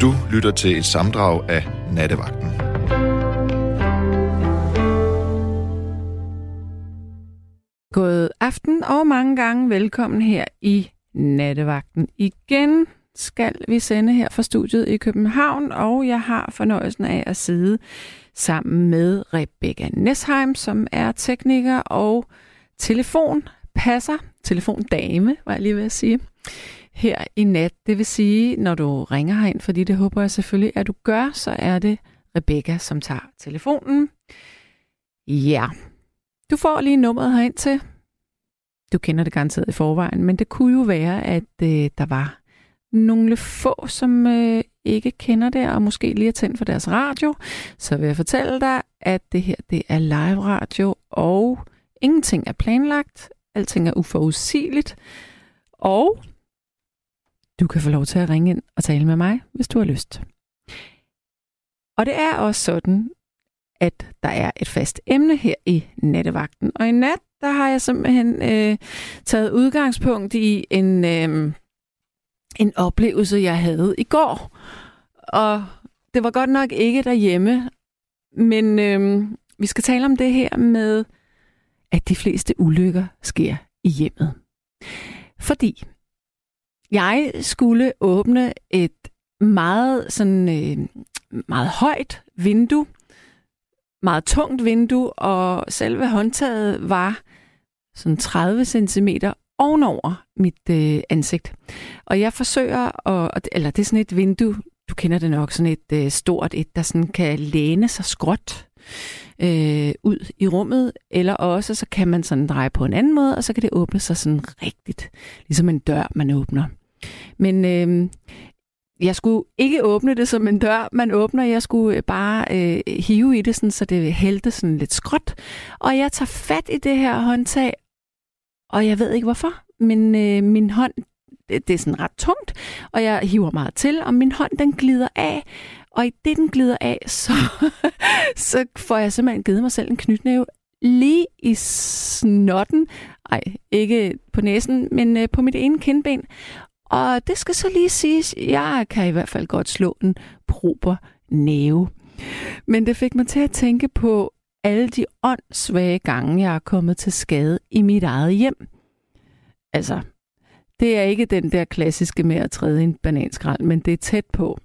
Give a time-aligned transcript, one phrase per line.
[0.00, 2.48] Du lytter til et samdrag af Nattevagten.
[7.92, 12.08] God aften og mange gange velkommen her i Nattevagten.
[12.16, 17.36] Igen skal vi sende her fra studiet i København, og jeg har fornøjelsen af at
[17.36, 17.78] sidde
[18.34, 22.26] sammen med Rebecca Nesheim, som er tekniker og
[22.78, 26.20] telefonpasser, telefondame, var jeg lige ved at sige,
[26.96, 27.72] her i nat.
[27.86, 31.30] Det vil sige, når du ringer herind, fordi det håber jeg selvfølgelig, at du gør,
[31.34, 31.98] så er det
[32.36, 34.10] Rebecca, som tager telefonen.
[35.28, 35.66] Ja,
[36.50, 37.80] du får lige nummeret herind til.
[38.92, 42.40] Du kender det garanteret i forvejen, men det kunne jo være, at øh, der var
[42.92, 47.34] nogle få, som øh, ikke kender det, og måske lige er tændt for deres radio,
[47.78, 51.58] så vil jeg fortælle dig, at det her det er live radio, og
[52.02, 54.96] ingenting er planlagt, alting er uforudsigeligt,
[55.72, 56.18] og
[57.60, 59.86] du kan få lov til at ringe ind og tale med mig, hvis du har
[59.86, 60.20] lyst.
[61.98, 63.10] Og det er også sådan,
[63.80, 66.72] at der er et fast emne her i nattevagten.
[66.74, 68.78] Og i nat, der har jeg simpelthen øh,
[69.24, 71.52] taget udgangspunkt i en, øh,
[72.58, 74.56] en oplevelse, jeg havde i går.
[75.28, 75.64] Og
[76.14, 77.70] det var godt nok ikke derhjemme,
[78.36, 81.04] men øh, vi skal tale om det her med,
[81.92, 84.34] at de fleste ulykker sker i hjemmet.
[85.40, 85.84] Fordi
[86.90, 89.08] jeg skulle åbne et
[89.40, 90.86] meget sådan øh,
[91.48, 92.86] meget højt vindue,
[94.02, 97.20] meget tungt vindue, og selve håndtaget var
[97.94, 99.08] sådan 30 cm
[99.58, 101.54] ovenover mit øh, ansigt.
[102.06, 104.54] Og jeg forsøger at, eller det er sådan et vindue,
[104.88, 108.66] du kender det nok, sådan et øh, stort et, der sådan kan læne sig skråt
[109.42, 113.36] øh, ud i rummet, eller også så kan man sådan dreje på en anden måde,
[113.36, 115.10] og så kan det åbne sig sådan rigtigt,
[115.48, 116.64] ligesom en dør, man åbner.
[117.38, 118.08] Men øh,
[119.00, 121.44] jeg skulle ikke åbne det som en dør, man åbner.
[121.44, 125.34] Jeg skulle øh, bare øh, hive i det, sådan, så det hældte sådan lidt skråt.
[125.78, 127.72] Og jeg tager fat i det her håndtag,
[128.70, 130.92] og jeg ved ikke hvorfor, men øh, min hånd,
[131.48, 132.54] det, det er sådan ret tungt,
[132.92, 135.42] og jeg hiver meget til, og min hånd den glider af,
[135.96, 137.32] og i det den glider af, så,
[138.50, 140.46] så får jeg simpelthen givet mig selv en knytnæve
[140.82, 142.86] lige i snotten,
[143.30, 143.40] ej,
[143.70, 146.22] ikke på næsen, men øh, på mit ene kindben.
[146.84, 150.14] Og det skal så lige siges, jeg kan i hvert fald godt slå en
[150.46, 150.96] proper
[151.28, 151.88] næve.
[152.66, 154.32] Men det fik mig til at tænke på
[154.64, 158.68] alle de åndssvage gange, jeg er kommet til skade i mit eget hjem.
[159.72, 160.00] Altså,
[160.80, 164.24] det er ikke den der klassiske med at træde en bananskrald, men det er tæt
[164.32, 164.58] på.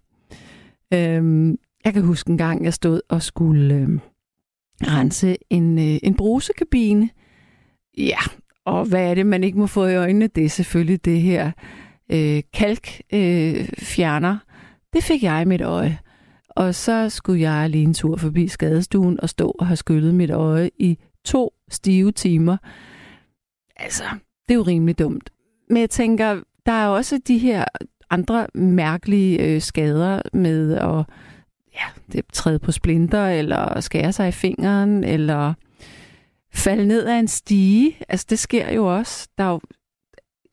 [0.93, 3.99] Øhm, jeg kan huske en gang, jeg stod og skulle øhm,
[4.81, 7.09] rense en, øh, en brusekabine.
[7.97, 8.19] Ja,
[8.65, 10.27] og hvad er det, man ikke må få i øjnene?
[10.27, 11.51] Det er selvfølgelig det her
[12.11, 14.33] øh, kalkfjerner.
[14.33, 14.39] Øh,
[14.93, 15.99] det fik jeg i mit øje.
[16.49, 20.31] Og så skulle jeg lige en tur forbi skadestuen og stå og have skyllet mit
[20.31, 22.57] øje i to stive timer.
[23.75, 24.03] Altså,
[24.47, 25.29] det er jo rimelig dumt.
[25.69, 27.65] Men jeg tænker, der er også de her
[28.11, 31.05] andre mærkelige øh, skader med at
[31.73, 35.53] ja, det træde på splinter, eller skære sig i fingeren, eller
[36.53, 37.97] falde ned af en stige.
[38.09, 39.27] Altså, det sker jo også.
[39.37, 39.61] Der er jo,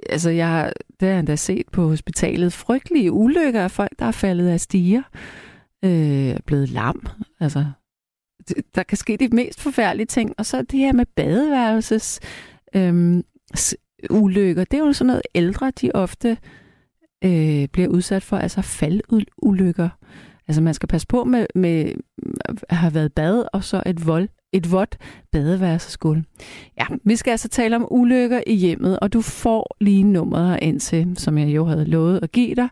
[0.08, 4.04] altså, jeg har, det har jeg endda set på hospitalet, frygtelige ulykker af folk, der
[4.04, 5.02] er faldet af stiger,
[5.84, 7.06] øh, blevet lam.
[7.40, 7.64] Altså,
[8.74, 10.34] der kan ske de mest forfærdelige ting.
[10.38, 12.20] Og så det her med badeværelses
[12.74, 13.22] øh,
[14.10, 16.36] ulykker, det er jo sådan noget ældre, de ofte øh,
[17.24, 19.88] Øh, bliver udsat for, altså faldulykker.
[20.48, 21.92] Altså man skal passe på med, med
[22.68, 24.98] at have været bad, og så et vold et vådt
[25.32, 26.22] badeværelseskuld.
[26.80, 30.80] Ja, vi skal altså tale om ulykker i hjemmet, og du får lige nummeret ind
[30.80, 32.68] til, som jeg jo havde lovet at give dig.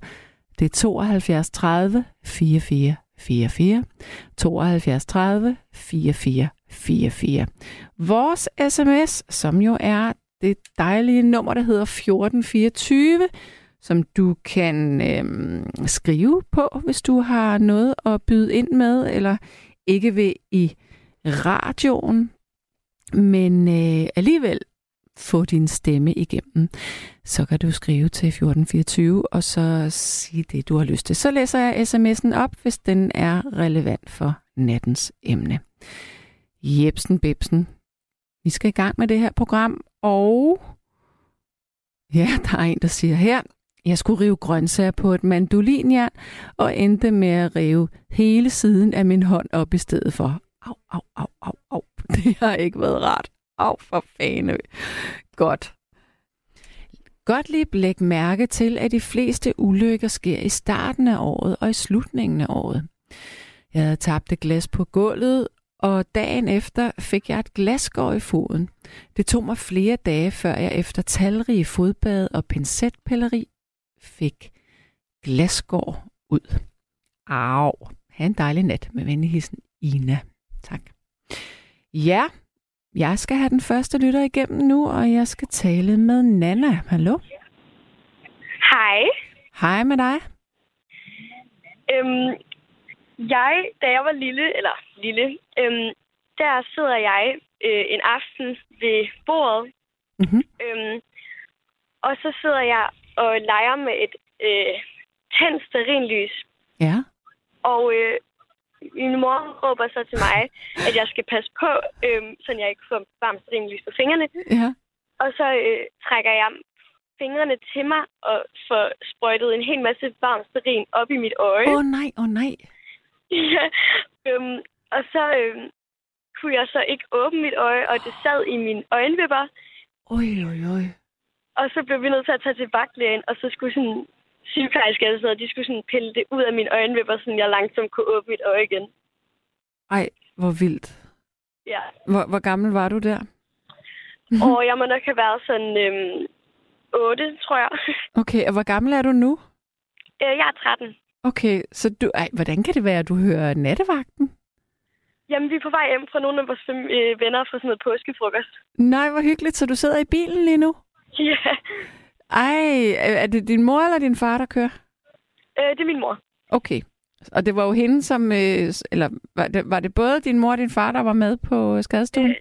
[0.58, 3.84] Det er 72 30 44 44.
[4.36, 7.46] 72 30 44 44.
[7.98, 13.28] Vores sms, som jo er det dejlige nummer, der hedder 1424,
[13.80, 19.36] som du kan øh, skrive på, hvis du har noget at byde ind med, eller
[19.86, 20.76] ikke vil i
[21.26, 22.30] radioen,
[23.12, 24.60] men øh, alligevel
[25.16, 26.68] få din stemme igennem,
[27.24, 31.16] så kan du skrive til 1424 og så sige det, du har lyst til.
[31.16, 35.60] Så læser jeg sms'en op, hvis den er relevant for nattens emne.
[36.62, 37.68] Jebsen Bebsen,
[38.44, 40.60] vi skal i gang med det her program, og
[42.14, 43.42] ja, der er en, der siger her,
[43.86, 46.10] jeg skulle rive grøntsager på et mandolinjern
[46.56, 50.40] og endte med at rive hele siden af min hånd op i stedet for.
[50.66, 51.82] Au, au, au, au, au.
[52.14, 53.30] Det har ikke været rart.
[53.58, 54.56] Au, for fane.
[55.36, 55.74] Godt.
[57.48, 61.72] lige læg mærke til, at de fleste ulykker sker i starten af året og i
[61.72, 62.88] slutningen af året.
[63.74, 65.48] Jeg havde tabt et glas på gulvet,
[65.78, 68.68] og dagen efter fik jeg et glasgård i foden.
[69.16, 73.48] Det tog mig flere dage, før jeg efter talrige fodbad og pincetpilleri
[74.06, 74.50] fik
[75.24, 75.96] glasgård
[76.30, 76.60] ud.
[77.26, 77.72] Au.
[78.10, 80.18] Ha' en dejlig nat med venligheden Ina.
[80.62, 80.80] Tak.
[81.94, 82.22] Ja,
[82.94, 86.72] jeg skal have den første lytter igennem nu, og jeg skal tale med Nana.
[86.88, 87.18] Hallo?
[88.72, 89.00] Hej.
[89.60, 90.16] Hej med dig.
[91.94, 92.28] Øhm,
[93.18, 95.88] jeg, da jeg var lille, eller lille, øhm,
[96.38, 98.46] der sidder jeg øh, en aften
[98.80, 99.72] ved bordet,
[100.18, 100.42] Mm-hmm.
[100.64, 101.00] øhm,
[102.02, 102.88] og så sidder jeg
[103.22, 104.14] og leger med et
[104.48, 104.74] øh,
[105.36, 106.34] tændt sterinlys.
[106.80, 106.96] Ja.
[107.72, 108.16] Og øh,
[109.00, 110.38] min mor råber så til mig,
[110.88, 111.70] at jeg skal passe på,
[112.06, 114.28] øh, så jeg ikke får varmt sterinlys på fingrene.
[114.60, 114.68] Ja.
[115.22, 116.50] Og så øh, trækker jeg
[117.20, 121.68] fingrene til mig og får sprøjtet en hel masse varmt sterin op i mit øje.
[121.68, 122.52] Åh oh, nej, åh oh, nej.
[123.30, 123.66] Ja,
[124.28, 124.58] øhm,
[124.96, 125.70] og så øhm,
[126.40, 129.44] kunne jeg så ikke åbne mit øje, og det sad i mine øjenvipper.
[130.16, 130.84] Oj, oj, oj.
[131.60, 134.06] Og så blev vi nødt til at tage til vagtlægen, og så skulle sådan
[134.44, 137.48] sygeplejerske eller sådan noget, de skulle sådan pille det ud af mine øjenvipper, så jeg
[137.56, 138.84] langsomt kunne åbne mit øje igen.
[139.90, 140.86] Ej, hvor vildt.
[141.66, 141.80] Ja.
[142.12, 143.20] Hvor, hvor gammel var du der?
[144.46, 146.26] Og jeg må nok have været sådan øhm,
[146.94, 147.70] 8, tror jeg.
[148.20, 149.38] Okay, og hvor gammel er du nu?
[150.22, 150.96] Øh, jeg er 13.
[151.22, 152.10] Okay, så du...
[152.14, 154.30] Ej, hvordan kan det være, at du hører nattevagten?
[155.28, 157.68] Jamen, vi er på vej hjem fra nogle af vores fem, øh, venner fra sådan
[157.68, 158.52] noget påskefrokost.
[158.78, 159.56] Nej, hvor hyggeligt.
[159.56, 160.74] Så du sidder i bilen lige nu?
[161.28, 161.36] Ja,
[162.30, 164.68] Ej, er det din mor eller din far, der kører?
[165.58, 166.18] øh, det er min mor.
[166.48, 166.80] Okay.
[167.32, 168.32] Og det var jo hende, som...
[168.32, 171.36] Øh, eller var det, var det både din mor og din far, der var med
[171.36, 172.26] på skadestuen?
[172.30, 172.36] Øh,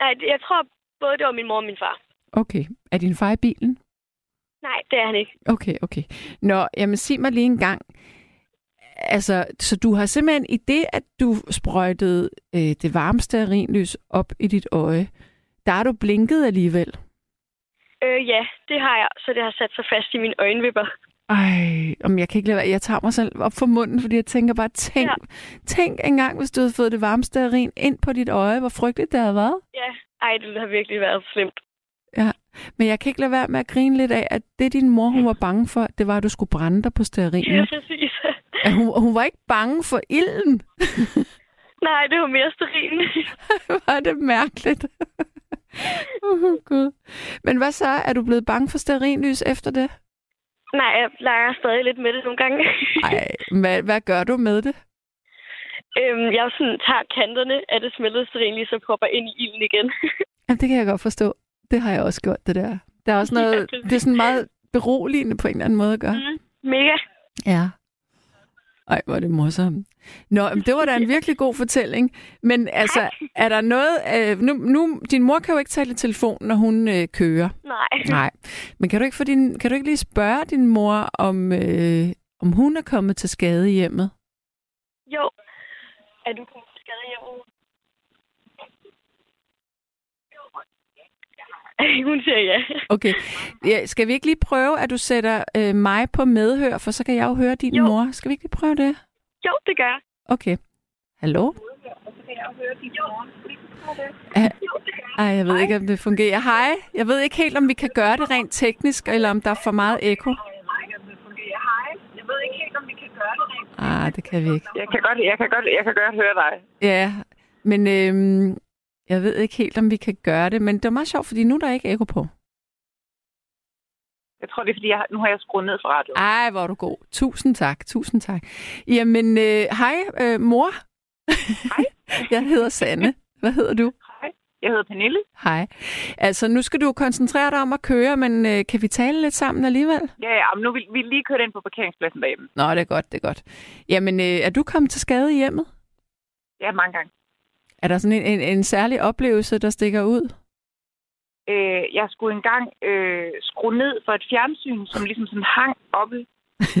[0.00, 0.66] nej, jeg tror
[1.00, 2.00] både det var min mor og min far.
[2.32, 2.64] Okay.
[2.92, 3.78] Er din far i bilen?
[4.62, 5.32] Nej, det er han ikke.
[5.46, 6.02] Okay, okay.
[6.42, 7.80] Nå, jamen sig mig lige en gang.
[8.96, 14.32] Altså, så du har simpelthen i det, at du sprøjtede øh, det varme stearinlys op
[14.40, 15.08] i dit øje,
[15.66, 16.96] der har du blinket alligevel.
[18.04, 20.86] Øh, ja, det har jeg, så det har sat sig fast i mine øjenvipper.
[21.28, 22.68] Ej, om jeg kan ikke lade være.
[22.68, 25.14] Jeg tager mig selv op for munden, fordi jeg tænker bare, tænk, ja.
[25.20, 25.58] Ja.
[25.66, 28.60] tænk engang, hvis du havde fået det varme stearin ind på dit øje.
[28.60, 29.56] Hvor frygteligt det havde været.
[29.74, 29.90] Ja,
[30.22, 31.60] ej, det har virkelig været slemt.
[32.16, 32.30] Ja,
[32.78, 35.08] men jeg kan ikke lade være med at grine lidt af, at det din mor,
[35.08, 37.66] hun var bange for, det var, at du skulle brænde dig på Ja, stearinen.
[37.66, 38.12] præcis.
[38.64, 40.62] At hun, hun var ikke bange for ilden.
[41.88, 43.00] Nej, det var mere sterin.
[43.86, 44.86] var det mærkeligt.
[46.22, 46.92] Oh, Gud.
[47.44, 47.88] Men hvad så?
[48.04, 49.90] Er du blevet bange for stearinlys efter det?
[50.74, 52.58] Nej, jeg leger stadig lidt med det nogle gange.
[53.08, 53.26] Ej,
[53.60, 54.76] hvad, hvad gør du med det?
[56.00, 59.62] øhm, jeg sådan tager kanterne af det smeltede sterin, lige så popper ind i ilden
[59.62, 59.86] igen.
[60.48, 61.34] Jamen, det kan jeg godt forstå.
[61.70, 62.78] Det har jeg også gjort, det der.
[63.06, 63.84] Der er også Ja, noget, præcis.
[63.90, 66.14] det er sådan meget beroligende på en eller anden måde at gøre.
[66.14, 66.96] mm, mega.
[67.46, 67.64] Ja.
[68.92, 69.86] Ej, hvor er det morsomt.
[70.30, 72.10] Nå, det var da en virkelig god fortælling.
[72.42, 73.94] Men altså, er der noget...
[74.14, 77.48] Øh, nu, nu, din mor kan jo ikke tale i telefon, når hun øh, kører.
[77.64, 78.02] Nej.
[78.08, 78.30] Nej.
[78.78, 82.06] Men kan du ikke, få din, kan du ikke lige spørge din mor, om, øh,
[82.42, 84.10] om hun er kommet til skade i hjemmet?
[85.06, 85.24] Jo.
[86.26, 87.51] Er du kommet til skade hjemme?
[92.10, 92.58] Hun siger ja.
[92.88, 93.12] Okay.
[93.66, 97.04] Ja, skal vi ikke lige prøve, at du sætter øh, mig på medhør, for så
[97.04, 97.84] kan jeg jo høre din Jo.
[97.84, 98.08] mor.
[98.12, 98.96] Skal vi ikke lige prøve det?
[99.46, 100.00] Jo, det gør jeg.
[100.28, 100.56] Okay.
[101.20, 101.52] Hallo?
[105.18, 106.40] Ej, jeg ved ikke, om det fungerer.
[106.40, 106.70] Hej.
[106.94, 109.60] Jeg ved ikke helt, om vi kan gøre det rent teknisk, eller om der er
[109.64, 110.34] for meget ekko.
[113.78, 114.66] Ah, det kan vi ikke.
[114.76, 116.52] Jeg kan godt, jeg kan godt, jeg kan godt høre dig.
[116.82, 117.12] Ja,
[117.64, 118.56] men øhm,
[119.12, 120.62] jeg ved ikke helt, om vi kan gøre det.
[120.62, 122.26] Men det er meget sjovt, fordi nu er der ikke ekko på.
[124.42, 126.18] Jeg tror, det er, fordi jeg, nu har jeg skruet ned for radioen.
[126.18, 126.96] Ej, hvor er du god.
[127.12, 128.42] Tusind tak, tusind tak.
[128.86, 130.70] Jamen, øh, hej, øh, mor.
[131.74, 131.84] Hej.
[132.34, 133.14] jeg hedder Sanne.
[133.40, 133.92] Hvad hedder du?
[134.20, 134.30] Hej,
[134.62, 135.20] jeg hedder Pernille.
[135.44, 135.66] Hej.
[136.18, 139.34] Altså, nu skal du koncentrere dig om at køre, men øh, kan vi tale lidt
[139.34, 140.02] sammen alligevel?
[140.22, 142.48] Ja, ja, men nu vil vi lige kørt ind på parkeringspladsen derhjemme.
[142.54, 143.42] Nå, det er godt, det er godt.
[143.88, 145.66] Jamen, øh, er du kommet til skade i hjemmet?
[146.60, 147.10] Ja, mange gange.
[147.82, 150.32] Er der sådan en, en, en særlig oplevelse, der stikker ud?
[151.48, 156.26] Øh, jeg skulle engang øh, skrue ned for et fjernsyn, som ligesom sådan hang oppe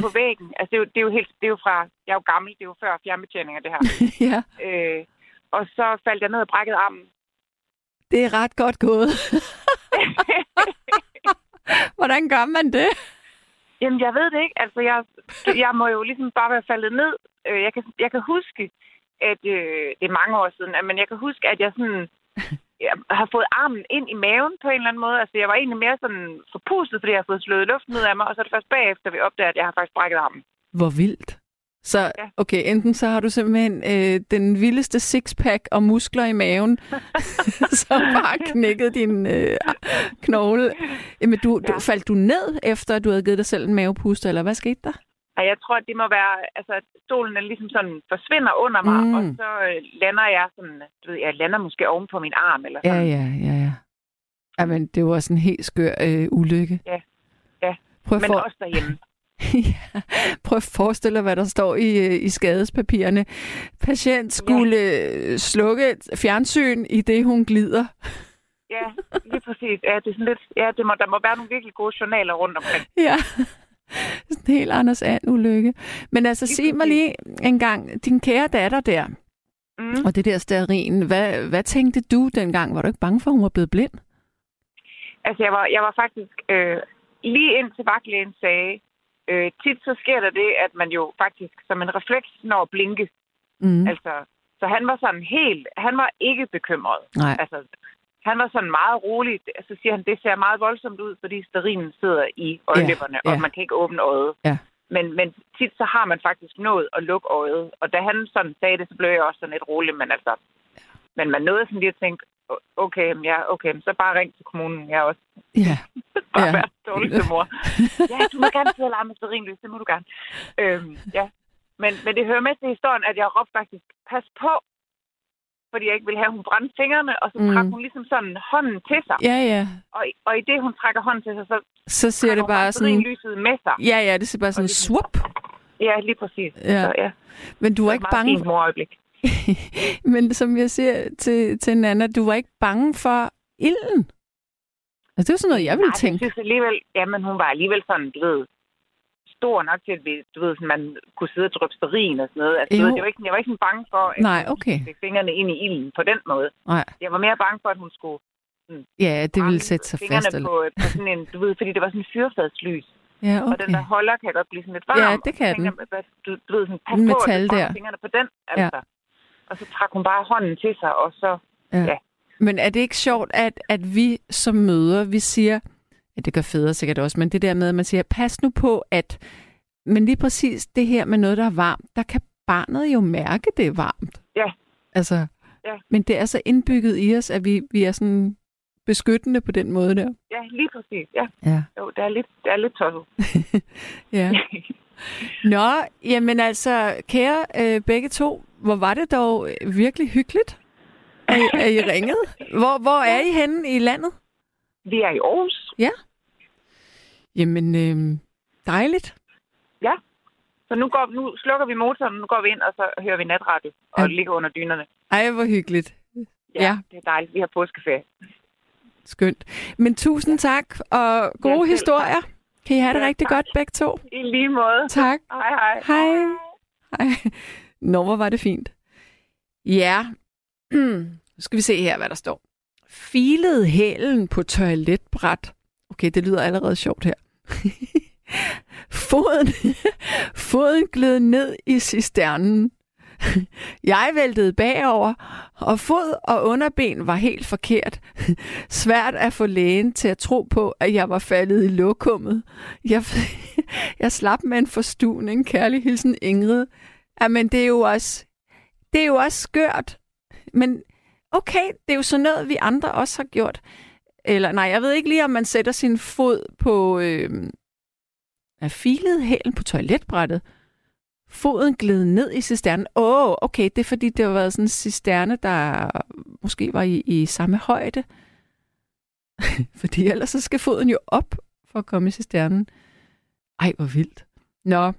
[0.02, 0.52] på væggen.
[0.58, 2.32] Altså, det er, jo, det er jo helt, det er jo fra, jeg er jo
[2.32, 3.82] gammel, det er jo før fjernbetjeninger, det her.
[4.30, 5.04] ja, øh,
[5.50, 7.06] og så faldt jeg ned og brækkede armen.
[8.10, 9.08] det er ret godt gået.
[11.98, 12.88] Hvordan gør man det?
[13.80, 14.58] Jamen, jeg ved det ikke.
[14.64, 15.04] Altså, jeg,
[15.64, 17.12] jeg må jo ligesom bare være faldet ned.
[17.48, 18.70] Øh, Jeg kan, jeg kan huske,
[19.30, 22.02] at øh, det er mange år siden, at- men jeg kan huske, at jeg sådan
[22.86, 25.20] jeg har fået armen ind i maven på en eller anden måde.
[25.22, 26.24] Altså, jeg var egentlig mere sådan
[26.54, 28.68] forpustet, fordi jeg har fået slået luften ud af mig, og så er det først
[28.76, 30.42] bagefter, vi opdager, at jeg har faktisk brækket armen.
[30.78, 31.30] Hvor vildt.
[31.84, 32.26] Så Ja.
[32.36, 36.78] okay, enten så har du simpelthen øh, den vildeste sixpack og muskler i maven,
[37.82, 39.56] som bare knækket din øh,
[40.22, 40.72] knogle.
[41.20, 41.78] Jamen, du, du, Ja.
[41.78, 44.80] faldt du ned, efter at du havde givet dig selv en mavepuster, eller hvad skete
[44.84, 44.92] der?
[45.36, 48.82] Og jeg tror, at det må være, altså, at stolen er ligesom sådan forsvinder under
[48.82, 49.14] mig, Mm.
[49.14, 52.64] og så øh, lander jeg sådan, du ved, jeg lander måske oven på min arm,
[52.66, 53.06] eller Ja, sådan.
[53.08, 53.72] ja, ja, ja.
[54.58, 56.80] Jamen, det var sådan en helt skør øh, ulykke.
[56.86, 57.00] Ja,
[57.62, 57.76] ja.
[58.06, 58.34] Prøv Men for...
[58.34, 58.98] også derhjemme.
[59.94, 60.00] ja.
[60.44, 63.24] Prøv at forestille dig, hvad der står i, øh, i skadespapirerne.
[63.80, 65.36] Patient skulle ja.
[65.36, 67.84] slukke et fjernsyn, i det hun glider.
[68.70, 68.84] Ja,
[69.24, 69.80] lige præcis.
[69.84, 72.34] Ja, det er sådan lidt, ja, det må, der må være nogle virkelig gode journaler
[72.34, 72.84] rundt omkring.
[73.08, 73.16] Ja.
[74.30, 75.74] Sådan en helt Anders And ulykke.
[76.10, 79.06] Men altså, sig mig lige en gang, din kære datter der,
[79.78, 80.04] Mm.
[80.06, 82.74] og det der stearin, hvad, hvad tænkte du dengang?
[82.74, 83.94] Var du ikke bange for, at hun var blevet blind?
[85.24, 86.78] Altså, jeg var, jeg var faktisk øh,
[87.34, 88.80] lige indtil vagtlægen sagde,
[89.30, 92.70] øh, tit så sker der det, at man jo faktisk som en refleks når at
[92.70, 93.08] blinke.
[93.60, 93.86] Mm.
[93.90, 94.12] Altså,
[94.60, 97.02] så han var sådan helt, han var ikke bekymret.
[97.16, 97.36] Nej.
[97.42, 97.58] Altså,
[98.24, 99.40] han var sådan meget rolig.
[99.68, 103.34] Så siger han, det ser meget voldsomt ud, fordi sterinen sidder i øjenlæpperne, Ja, ja.
[103.34, 104.34] og man kan ikke åbne øjet.
[104.44, 104.58] Ja.
[104.90, 107.70] Men, men tit så har man faktisk nået at lukke øjet.
[107.80, 109.94] Og da han sådan sagde det, så blev jeg også sådan lidt rolig.
[109.94, 110.32] Men altså,
[111.16, 114.44] men man nåede sådan lige at tænke, "O- okay, ja, okay, så bare ring til
[114.44, 114.90] kommunen.
[114.90, 115.20] Jeg også
[115.56, 115.76] Ja.
[116.34, 116.46] bare Ja.
[116.46, 116.52] ja.
[116.52, 117.44] være dårligste mor.
[118.14, 120.04] ja, du må gerne sidde og lege med sterinlys, det må du gerne.
[120.62, 121.26] Øhm, ja.
[121.82, 124.52] men, men det hører med til historien, at jeg råbte faktisk, pas på,
[125.72, 127.52] fordi jeg ikke ville have, at hun brændte fingrene, og så Mm.
[127.52, 129.16] trak hun ligesom sådan hånden til sig.
[129.30, 129.62] Ja, ja.
[129.98, 131.56] Og, og i det, hun trækker hånden til sig, så
[132.00, 133.00] Så ser det bare sådan...
[133.10, 133.74] lyset med sig.
[133.90, 135.14] Ja, ja, det ser bare sådan det- swap.
[135.80, 136.52] Ja, lige præcis.
[136.74, 136.82] Ja.
[136.84, 137.10] Så, ja.
[137.62, 138.92] Men du var Det ikke bange fint morøjeblik.
[140.12, 144.00] Men som jeg siger til, til Nana, du var ikke bange for ilden.
[145.16, 146.24] Altså, det er jo sådan noget, jeg ville Nej, tænke.
[146.24, 148.46] Jeg synes alligevel, jamen hun var alligevel sådan, du ved,
[149.42, 150.82] stor nok til, at vi, du ved, sådan, man
[151.16, 152.56] kunne sidde og dryppe sterin og sådan noget.
[152.60, 152.82] Altså, Jo.
[152.84, 154.78] ved, det var ikke, jeg var ikke sådan bange for, at Nej, hun okay.
[154.88, 156.48] fik fingrene ind i ilden på den måde.
[156.74, 156.84] Nej.
[157.04, 158.20] Jeg var mere bange for, at hun skulle
[159.06, 160.36] Ja, det ville sætte sig fingrene fast.
[160.36, 160.48] Eller...
[160.48, 162.86] på, på sådan en, du ved, fordi det var sådan en fyrfadslys.
[163.28, 163.52] Ja, Okay.
[163.52, 164.98] Og den der holder kan godt blive sådan lidt varm.
[165.04, 165.86] Ja, det kan tænker, den.
[165.92, 167.72] hvad- Du, du ved, sådan, pas En på, at metal du der.
[167.78, 168.78] fingrene på den, altså.
[169.50, 171.30] Og så trak hun bare hånden til sig, og så...
[171.72, 171.96] ja.
[172.46, 175.60] Men er det ikke sjovt, at, at vi som møder, vi siger,
[176.16, 178.50] ja, det gør fædre sikkert også, men det der med, at man siger, pas nu
[178.50, 179.18] på, at
[179.86, 183.50] men lige præcis det her med noget, der er varmt, der kan barnet jo mærke,
[183.56, 184.20] det er varmt.
[184.36, 184.50] Ja.
[184.92, 185.26] Altså,
[185.66, 185.74] Ja.
[185.90, 188.36] men det er så indbygget i os, at vi, vi er sådan
[188.86, 190.08] beskyttende på den måde der.
[190.30, 191.08] Ja, lige præcis.
[191.14, 191.62] Ja, Ja.
[191.78, 193.02] jo, det er lidt, det er lidt tosset.
[194.20, 194.32] ja.
[195.44, 195.70] Nå,
[196.04, 200.58] jamen altså, kære øh, begge to, hvor var det dog øh, virkelig hyggeligt,
[201.28, 202.18] at, I- at I ringede.
[202.50, 204.10] Hvor, hvor er I henne i landet?
[204.84, 205.74] Vi er i Aarhus,
[207.36, 208.18] Jamen, øh,
[208.66, 209.14] dejligt.
[210.68, 213.24] så nu, går, nu slukker vi motoren, nu går vi ind, og så hører vi
[213.24, 214.06] natradio og Ja.
[214.06, 214.86] ligger under dynerne.
[215.10, 215.94] Ej, hvor hyggeligt.
[216.16, 216.20] Ja,
[216.54, 216.62] Ja.
[216.62, 217.34] ja, det er dejligt.
[217.34, 218.02] Vi har påskeferie.
[219.04, 219.44] Skønt.
[219.78, 222.20] Men tusind tak, og gode Ja, historier.
[222.66, 223.36] Kan I have det Ja, rigtig tak.
[223.36, 223.98] godt begge to?
[224.12, 224.88] I lige måde.
[224.88, 225.20] Tak.
[225.32, 225.82] Hej, hej.
[225.86, 226.24] Hej.
[226.98, 227.30] Hej.
[227.80, 228.72] Nå, hvor var det fint.
[229.64, 230.06] Ja.
[231.36, 232.40] Nu skal vi se her, hvad der står.
[232.92, 235.52] Filede hælen på toiletbræt.
[235.90, 237.14] Okay, det lyder allerede sjovt her.
[239.08, 239.48] foden,
[240.50, 242.70] foden gled ned i cisternen.
[243.84, 245.14] Jeg væltede bagover,
[245.54, 248.00] og fod og underben var helt forkert.
[248.68, 252.42] Svært at få lægen til at tro på, at jeg var faldet i lokummet.
[252.84, 253.04] Jeg,
[254.00, 255.46] jeg slap med en forstuning.
[255.46, 256.66] Kærlig hilsen Ingrid.
[257.20, 258.24] Jamen, det er jo også,
[258.92, 259.98] det er jo også skørt.
[260.52, 260.82] Men
[261.32, 263.60] okay, det er jo sådan noget, vi andre også har gjort.
[264.24, 266.98] Eller nej, jeg ved ikke lige, om man sætter sin fod på...
[266.98, 267.50] Øh,
[268.60, 270.42] er filet hælen på toiletbrættet.
[271.28, 272.86] Foden gled ned i cisternen.
[272.96, 275.90] Åh, oh, okay, det er fordi, det har været sådan en cisterne, der
[276.42, 278.04] måske var i, i samme højde.
[279.80, 281.34] fordi ellers så skal foden jo op
[281.64, 282.66] for at komme i cisternen.
[283.60, 284.26] Ej, hvor vildt.
[284.64, 284.92] Nå.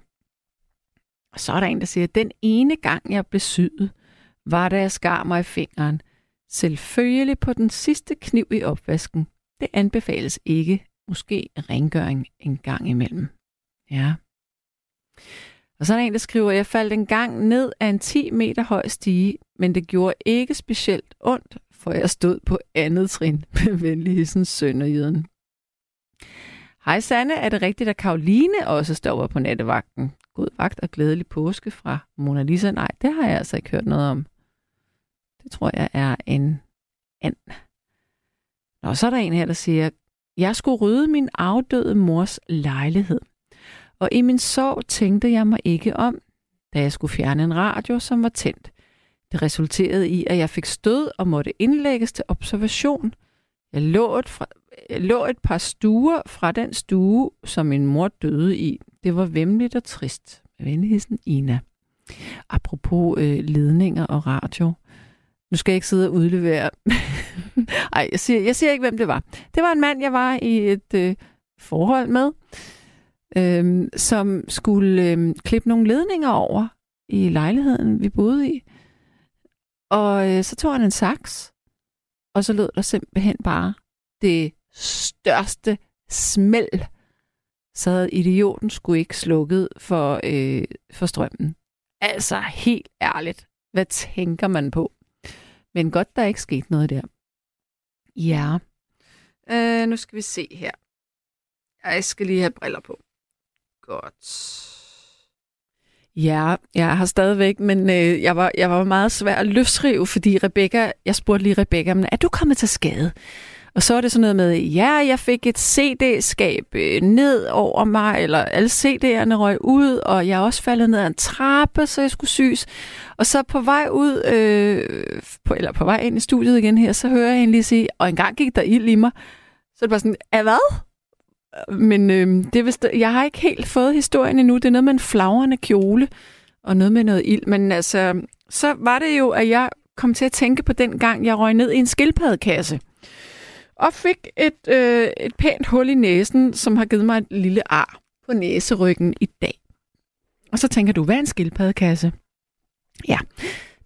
[1.32, 3.90] Og så er der en, der siger, den ene gang, jeg blev syet,
[4.46, 6.00] var da jeg skar mig i fingeren.
[6.54, 9.26] Selvfølgelig på den sidste kniv i opvasken.
[9.60, 10.86] Det anbefales ikke.
[11.08, 13.28] Måske rengøring en gang imellem.
[13.90, 14.14] Ja.
[15.78, 18.30] Og så er der en, der skriver, jeg faldt en gang ned af en 10
[18.30, 23.44] meter høj stige, men det gjorde ikke specielt ondt, for jeg stod på andet trin
[23.64, 25.26] med venlig hilsen Sønderjyden.
[26.84, 30.12] Hej Sanne, er det rigtigt, at Karoline også står på nattevagten?
[30.34, 32.70] God vagt og glædelig påske fra Mona Lisa.
[32.70, 34.26] Nej, det har jeg altså ikke hørt noget om.
[35.44, 36.60] Det tror jeg er en
[37.20, 37.36] and.
[38.82, 39.90] Nå, så er der en her, der siger,
[40.36, 43.20] jeg skulle rydde min afdøde mors lejlighed.
[43.98, 46.18] Og i min sorg tænkte jeg mig ikke om,
[46.74, 48.72] da jeg skulle fjerne en radio, som var tændt.
[49.32, 53.14] Det resulterede i, at jeg fik stød og måtte indlægges til observation.
[53.72, 54.46] Jeg lå et, fra,
[54.90, 58.80] jeg lå et par stuer fra den stue, som min mor døde i.
[59.04, 60.42] Det var vemmeligt og trist.
[60.58, 61.58] Venligheden Ina.
[62.50, 64.72] Apropos øh, ledninger og radio.
[65.54, 66.70] Nu skal jeg ikke sidde og udlevere.
[67.96, 69.22] Ej, jeg siger, jeg siger ikke, hvem det var.
[69.54, 71.16] Det var en mand, jeg var i et øh,
[71.60, 72.32] forhold med,
[73.36, 76.68] øh, som skulle øh, klippe nogle ledninger over
[77.08, 78.62] i lejligheden, vi boede i.
[79.90, 81.52] Og øh, så tog han en saks,
[82.34, 83.74] og så lød der simpelthen bare
[84.22, 85.78] det største
[86.10, 86.80] smæld.
[87.76, 91.56] Så havde idioten skulle ikke slukket for, øh, for strømmen.
[92.00, 94.92] Altså helt ærligt, hvad tænker man på?
[95.74, 97.02] Men godt, der er ikke sket noget der.
[98.16, 98.58] Ja.
[99.50, 100.70] Øh, nu skal vi se her.
[101.84, 103.00] Jeg skal lige have briller på.
[103.82, 104.70] Godt.
[106.16, 110.38] Ja, jeg har stadigvæk, men øh, jeg, var, jeg var meget svær at løsrive, fordi
[110.38, 113.12] Rebecca, jeg spurgte lige Rebecca, men er du kommet til skade?
[113.74, 117.84] Og så er det sådan noget med, ja, jeg fik et CD-skab øh, ned over
[117.84, 121.86] mig, eller alle CD'erne røg ud, og jeg er også faldet ned ad en trappe,
[121.86, 122.66] så jeg skulle syes.
[123.16, 125.02] Og så på vej ud, øh,
[125.44, 127.88] på, eller på vej ind i studiet igen her, så hører jeg hende lige sige,
[127.98, 129.10] og engang gik der ild i mig.
[129.76, 130.74] Så er det bare sådan, er hvad?
[131.74, 134.54] Men øh, det er vist, jeg har ikke helt fået historien endnu.
[134.54, 136.08] Det er noget med en flagrende kjole,
[136.64, 137.46] og noget med noget ild.
[137.46, 141.26] Men altså, så var det jo, at jeg kom til at tænke på den gang,
[141.26, 142.80] jeg røg ned i en skildpaddekasse
[143.76, 147.72] og fik et, øh, et pænt hul i næsen, som har givet mig et lille
[147.72, 149.60] ar på næseryggen i dag.
[150.52, 152.12] Og så tænker du, hvad er en skildpaddekasse?
[153.08, 153.18] Ja,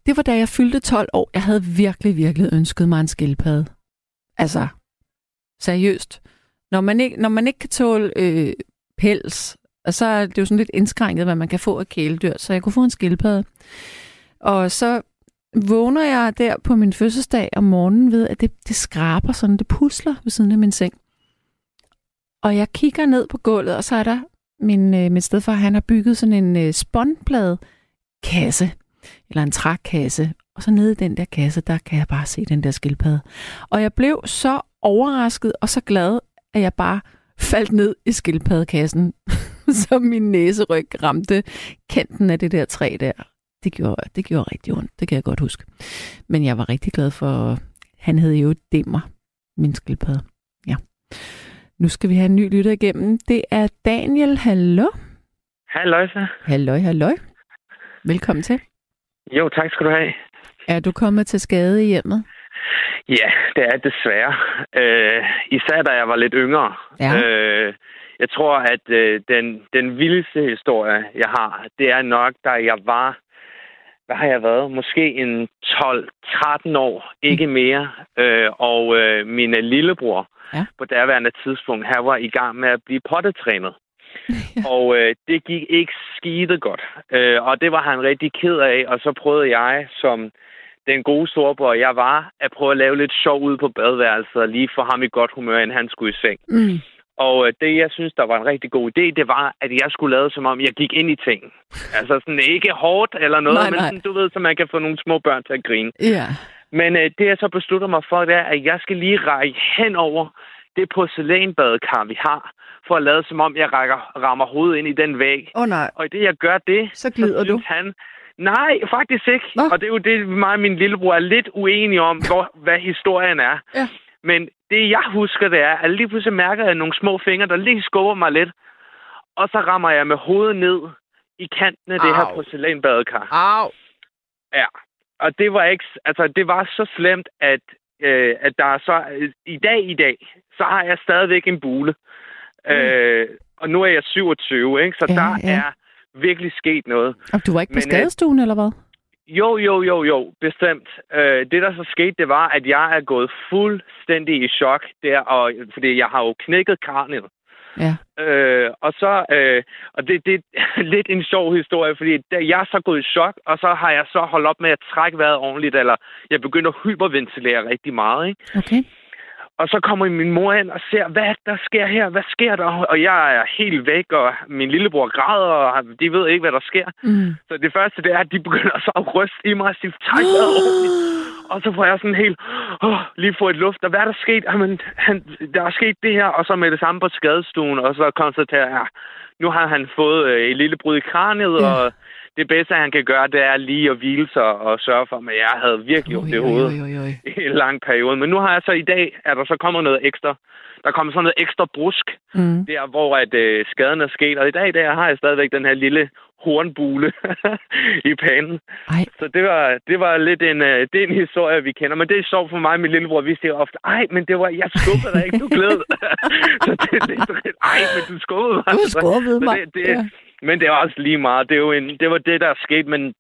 [0.07, 1.30] det var da jeg fyldte 12 år.
[1.35, 3.66] Jeg havde virkelig, virkelig ønsket mig en skildpadde.
[4.38, 4.68] Altså,
[5.61, 6.23] seriøst.
[6.71, 8.52] Når man ikke, når man ikke kan tåle øh,
[8.99, 12.35] pels, og så er det jo sådan lidt indskrænket, hvad man kan få af kæledyr,
[12.37, 13.45] så jeg kunne få en skildpadde.
[14.41, 15.02] Og så
[15.56, 19.67] vågner jeg der på min fødselsdag om morgenen ved, at det, det skraber sådan, det
[19.67, 20.93] pusler ved siden af min seng.
[22.43, 24.21] Og jeg kigger ned på gulvet, og så er der
[24.61, 27.56] min, øh, min stedfar, han har bygget sådan en øh, spåndblad
[28.23, 28.73] kasse,
[29.30, 30.32] eller en trækasse.
[30.54, 33.21] Og så nede i den der kasse, der kan jeg bare se den der skildpadde.
[33.71, 36.19] Og jeg blev så overrasket og så glad,
[36.54, 37.00] at jeg bare
[37.39, 39.15] faldt ned i skildpaddekassen,
[39.80, 41.43] så min næseryg ramte
[41.91, 43.13] kanten af det der træ der
[43.64, 44.90] det gjorde, det gjorde rigtig ondt.
[45.00, 45.64] Det kan jeg godt huske.
[46.28, 47.56] Men jeg var rigtig glad for,
[48.00, 49.00] han havde jo dimmer,
[49.56, 50.21] min skildpadde.
[50.66, 50.76] Ja.
[51.78, 53.18] Nu skal vi have en ny lytter igennem.
[53.28, 54.36] Det er Daniel.
[54.38, 54.86] Hallo?
[55.68, 56.26] Halløj, så.
[56.42, 57.14] Halløj, halløj.
[58.04, 58.60] Velkommen til.
[59.32, 60.12] Jo, tak skal du have.
[60.68, 62.25] Er du kommet til skade i hjemmet?
[63.08, 64.34] Ja, det er desværre.
[64.80, 66.75] Øh, især da jeg var lidt yngre.
[67.00, 67.12] Ja.
[67.21, 67.75] Øh,
[68.18, 72.78] jeg tror, at øh, den, den vildeste historie, jeg har, det er nok, da jeg
[72.84, 73.18] var
[74.08, 74.71] hvad har jeg været?
[74.71, 77.52] Måske en 12-13 år, ikke mm.
[77.52, 77.90] mere.
[78.18, 80.66] Øh, og øh, min lillebror ja.
[80.78, 83.75] på daværende tidspunkt, han var i gang med at blive pottetrænet.
[84.28, 84.62] ja.
[84.71, 86.82] Og øh, det gik ikke skide godt.
[87.12, 88.84] Øh, og det var han rigtig ked af.
[88.88, 90.30] Og så prøvede jeg, som
[90.86, 94.49] den gode storbror jeg var, at prøve at lave lidt sjov ud på badeværelset og
[94.49, 96.38] lige få ham i godt humør, inden han skulle i seng.
[96.49, 96.78] Mm.
[97.26, 99.89] Og øh, det, jeg synes, der var en rigtig god idé, det var, at jeg
[99.91, 101.41] skulle lade som om, jeg gik ind i ting.
[101.99, 104.78] altså sådan ikke hårdt eller noget, nej, men sådan, du ved, så man kan få
[104.78, 105.93] nogle små børn til at grine.
[106.00, 106.26] Ja.
[106.73, 109.61] Men øh, det, jeg så beslutter mig for, det er, at jeg skal lige række
[109.76, 110.25] hen over
[110.76, 112.52] det porcelænbadekar, vi har,
[112.87, 115.50] for at lade som om, jeg rækker, rammer hovedet ind i den væg.
[115.54, 115.91] Åh oh, nej.
[115.95, 117.61] Og i det, jeg gør det, så glider så du.
[117.67, 117.95] han,
[118.39, 119.47] Nej, faktisk ikke.
[119.57, 119.63] Nå.
[119.73, 122.78] Og det er jo det, mig og min lillebror er lidt uenige om, hvor, hvad
[122.78, 123.59] historien er.
[123.75, 123.89] Ja.
[124.23, 127.57] Men det, jeg husker, det er, at lige pludselig mærker jeg nogle små fingre, der
[127.57, 128.50] lige skubber mig lidt.
[129.37, 130.81] Og så rammer jeg med hovedet ned
[131.39, 132.07] i kanten af Au.
[132.07, 133.28] det her porcelænbadekar.
[133.31, 133.71] Au.
[134.54, 134.67] Ja.
[135.21, 137.61] Og det var ikke, altså det var så slemt, at,
[138.02, 140.17] øh, at der er så, øh, i dag i dag,
[140.57, 141.95] så har jeg stadigvæk en bule.
[142.65, 142.73] Mm.
[142.73, 144.97] Øh, og nu er jeg 27, ikke?
[144.99, 145.57] Så ja, der ja.
[145.59, 145.73] er
[146.15, 147.17] virkelig sket noget.
[147.33, 148.71] Og du var ikke på Men, øh, skadestuen, eller hvad?
[149.28, 150.88] Jo, jo, jo, jo, bestemt.
[151.14, 155.21] Øh, det, der så skete, det var, at jeg er gået fuldstændig i chok der,
[155.21, 157.25] og, fordi jeg har jo knækket karnet.
[157.84, 158.25] Ja.
[158.25, 159.62] Øh, og så, øh,
[159.93, 163.10] og det, det er lidt en sjov historie, fordi da jeg er så gået i
[163.12, 165.97] chok, og så har jeg så holdt op med at trække vejret ordentligt, eller
[166.30, 168.41] jeg begynder at hyperventilere rigtig meget, ikke?
[168.56, 168.82] Okay.
[169.58, 172.64] Og så kommer min mor ind og ser, hvad der sker her, hvad sker der?
[172.64, 176.64] Og jeg er helt væk, og min lillebror græder, og de ved ikke, hvad der
[176.71, 176.86] sker.
[177.02, 177.34] Mm.
[177.49, 179.92] Så det første, det er, at de begynder så at ryste i mig og sige,
[180.10, 180.97] tak, hvad er ordentligt?"
[181.52, 182.38] Og så får jeg sådan helt,
[182.82, 183.84] åh, lige få et luft.
[183.84, 184.44] Og hvad er der sket?
[184.44, 186.25] Jamen, han, der er sket det her.
[186.25, 187.78] Og så med det samme på skadestuen.
[187.78, 188.86] Og så konstaterer jeg,
[189.40, 191.66] nu har han fået øh, et lille brud i kraniet, ja.
[191.66, 191.92] og
[192.38, 195.36] det bedste, han kan gøre, det er lige at hvile sig og sørge for, at
[195.46, 196.72] jeg havde virkelig ondt i hovedet
[197.36, 198.16] i en lang periode.
[198.16, 200.34] Men nu har jeg så i dag, at der så kommer noget ekstra.
[200.84, 202.66] Der kommer sådan noget ekstra brusk, Mm.
[202.66, 204.38] der hvor at, øh, skaden er sket.
[204.38, 206.10] Og i dag der har jeg stadigvæk den her lille
[206.44, 207.12] hornbule
[208.10, 208.58] i panden.
[208.90, 211.96] Ej, Så det var, det var lidt en, øh, det er en historie, vi kender.
[211.96, 213.20] Men det er sjovt for mig og min lillebror.
[213.20, 215.78] Vi siger ofte, ej, men det var, jeg skubbede dig ikke, du glæd.
[216.64, 217.06] så det er
[217.44, 218.64] lidt, ej, men du skubbede mig.
[218.66, 219.58] du Altså, skubbede mig.
[219.58, 220.04] Det, det, Ja.
[220.42, 221.48] Men det er også lige meget.
[221.48, 222.86] Det, er jo en, det var det, der er sket.
[222.86, 223.14] Men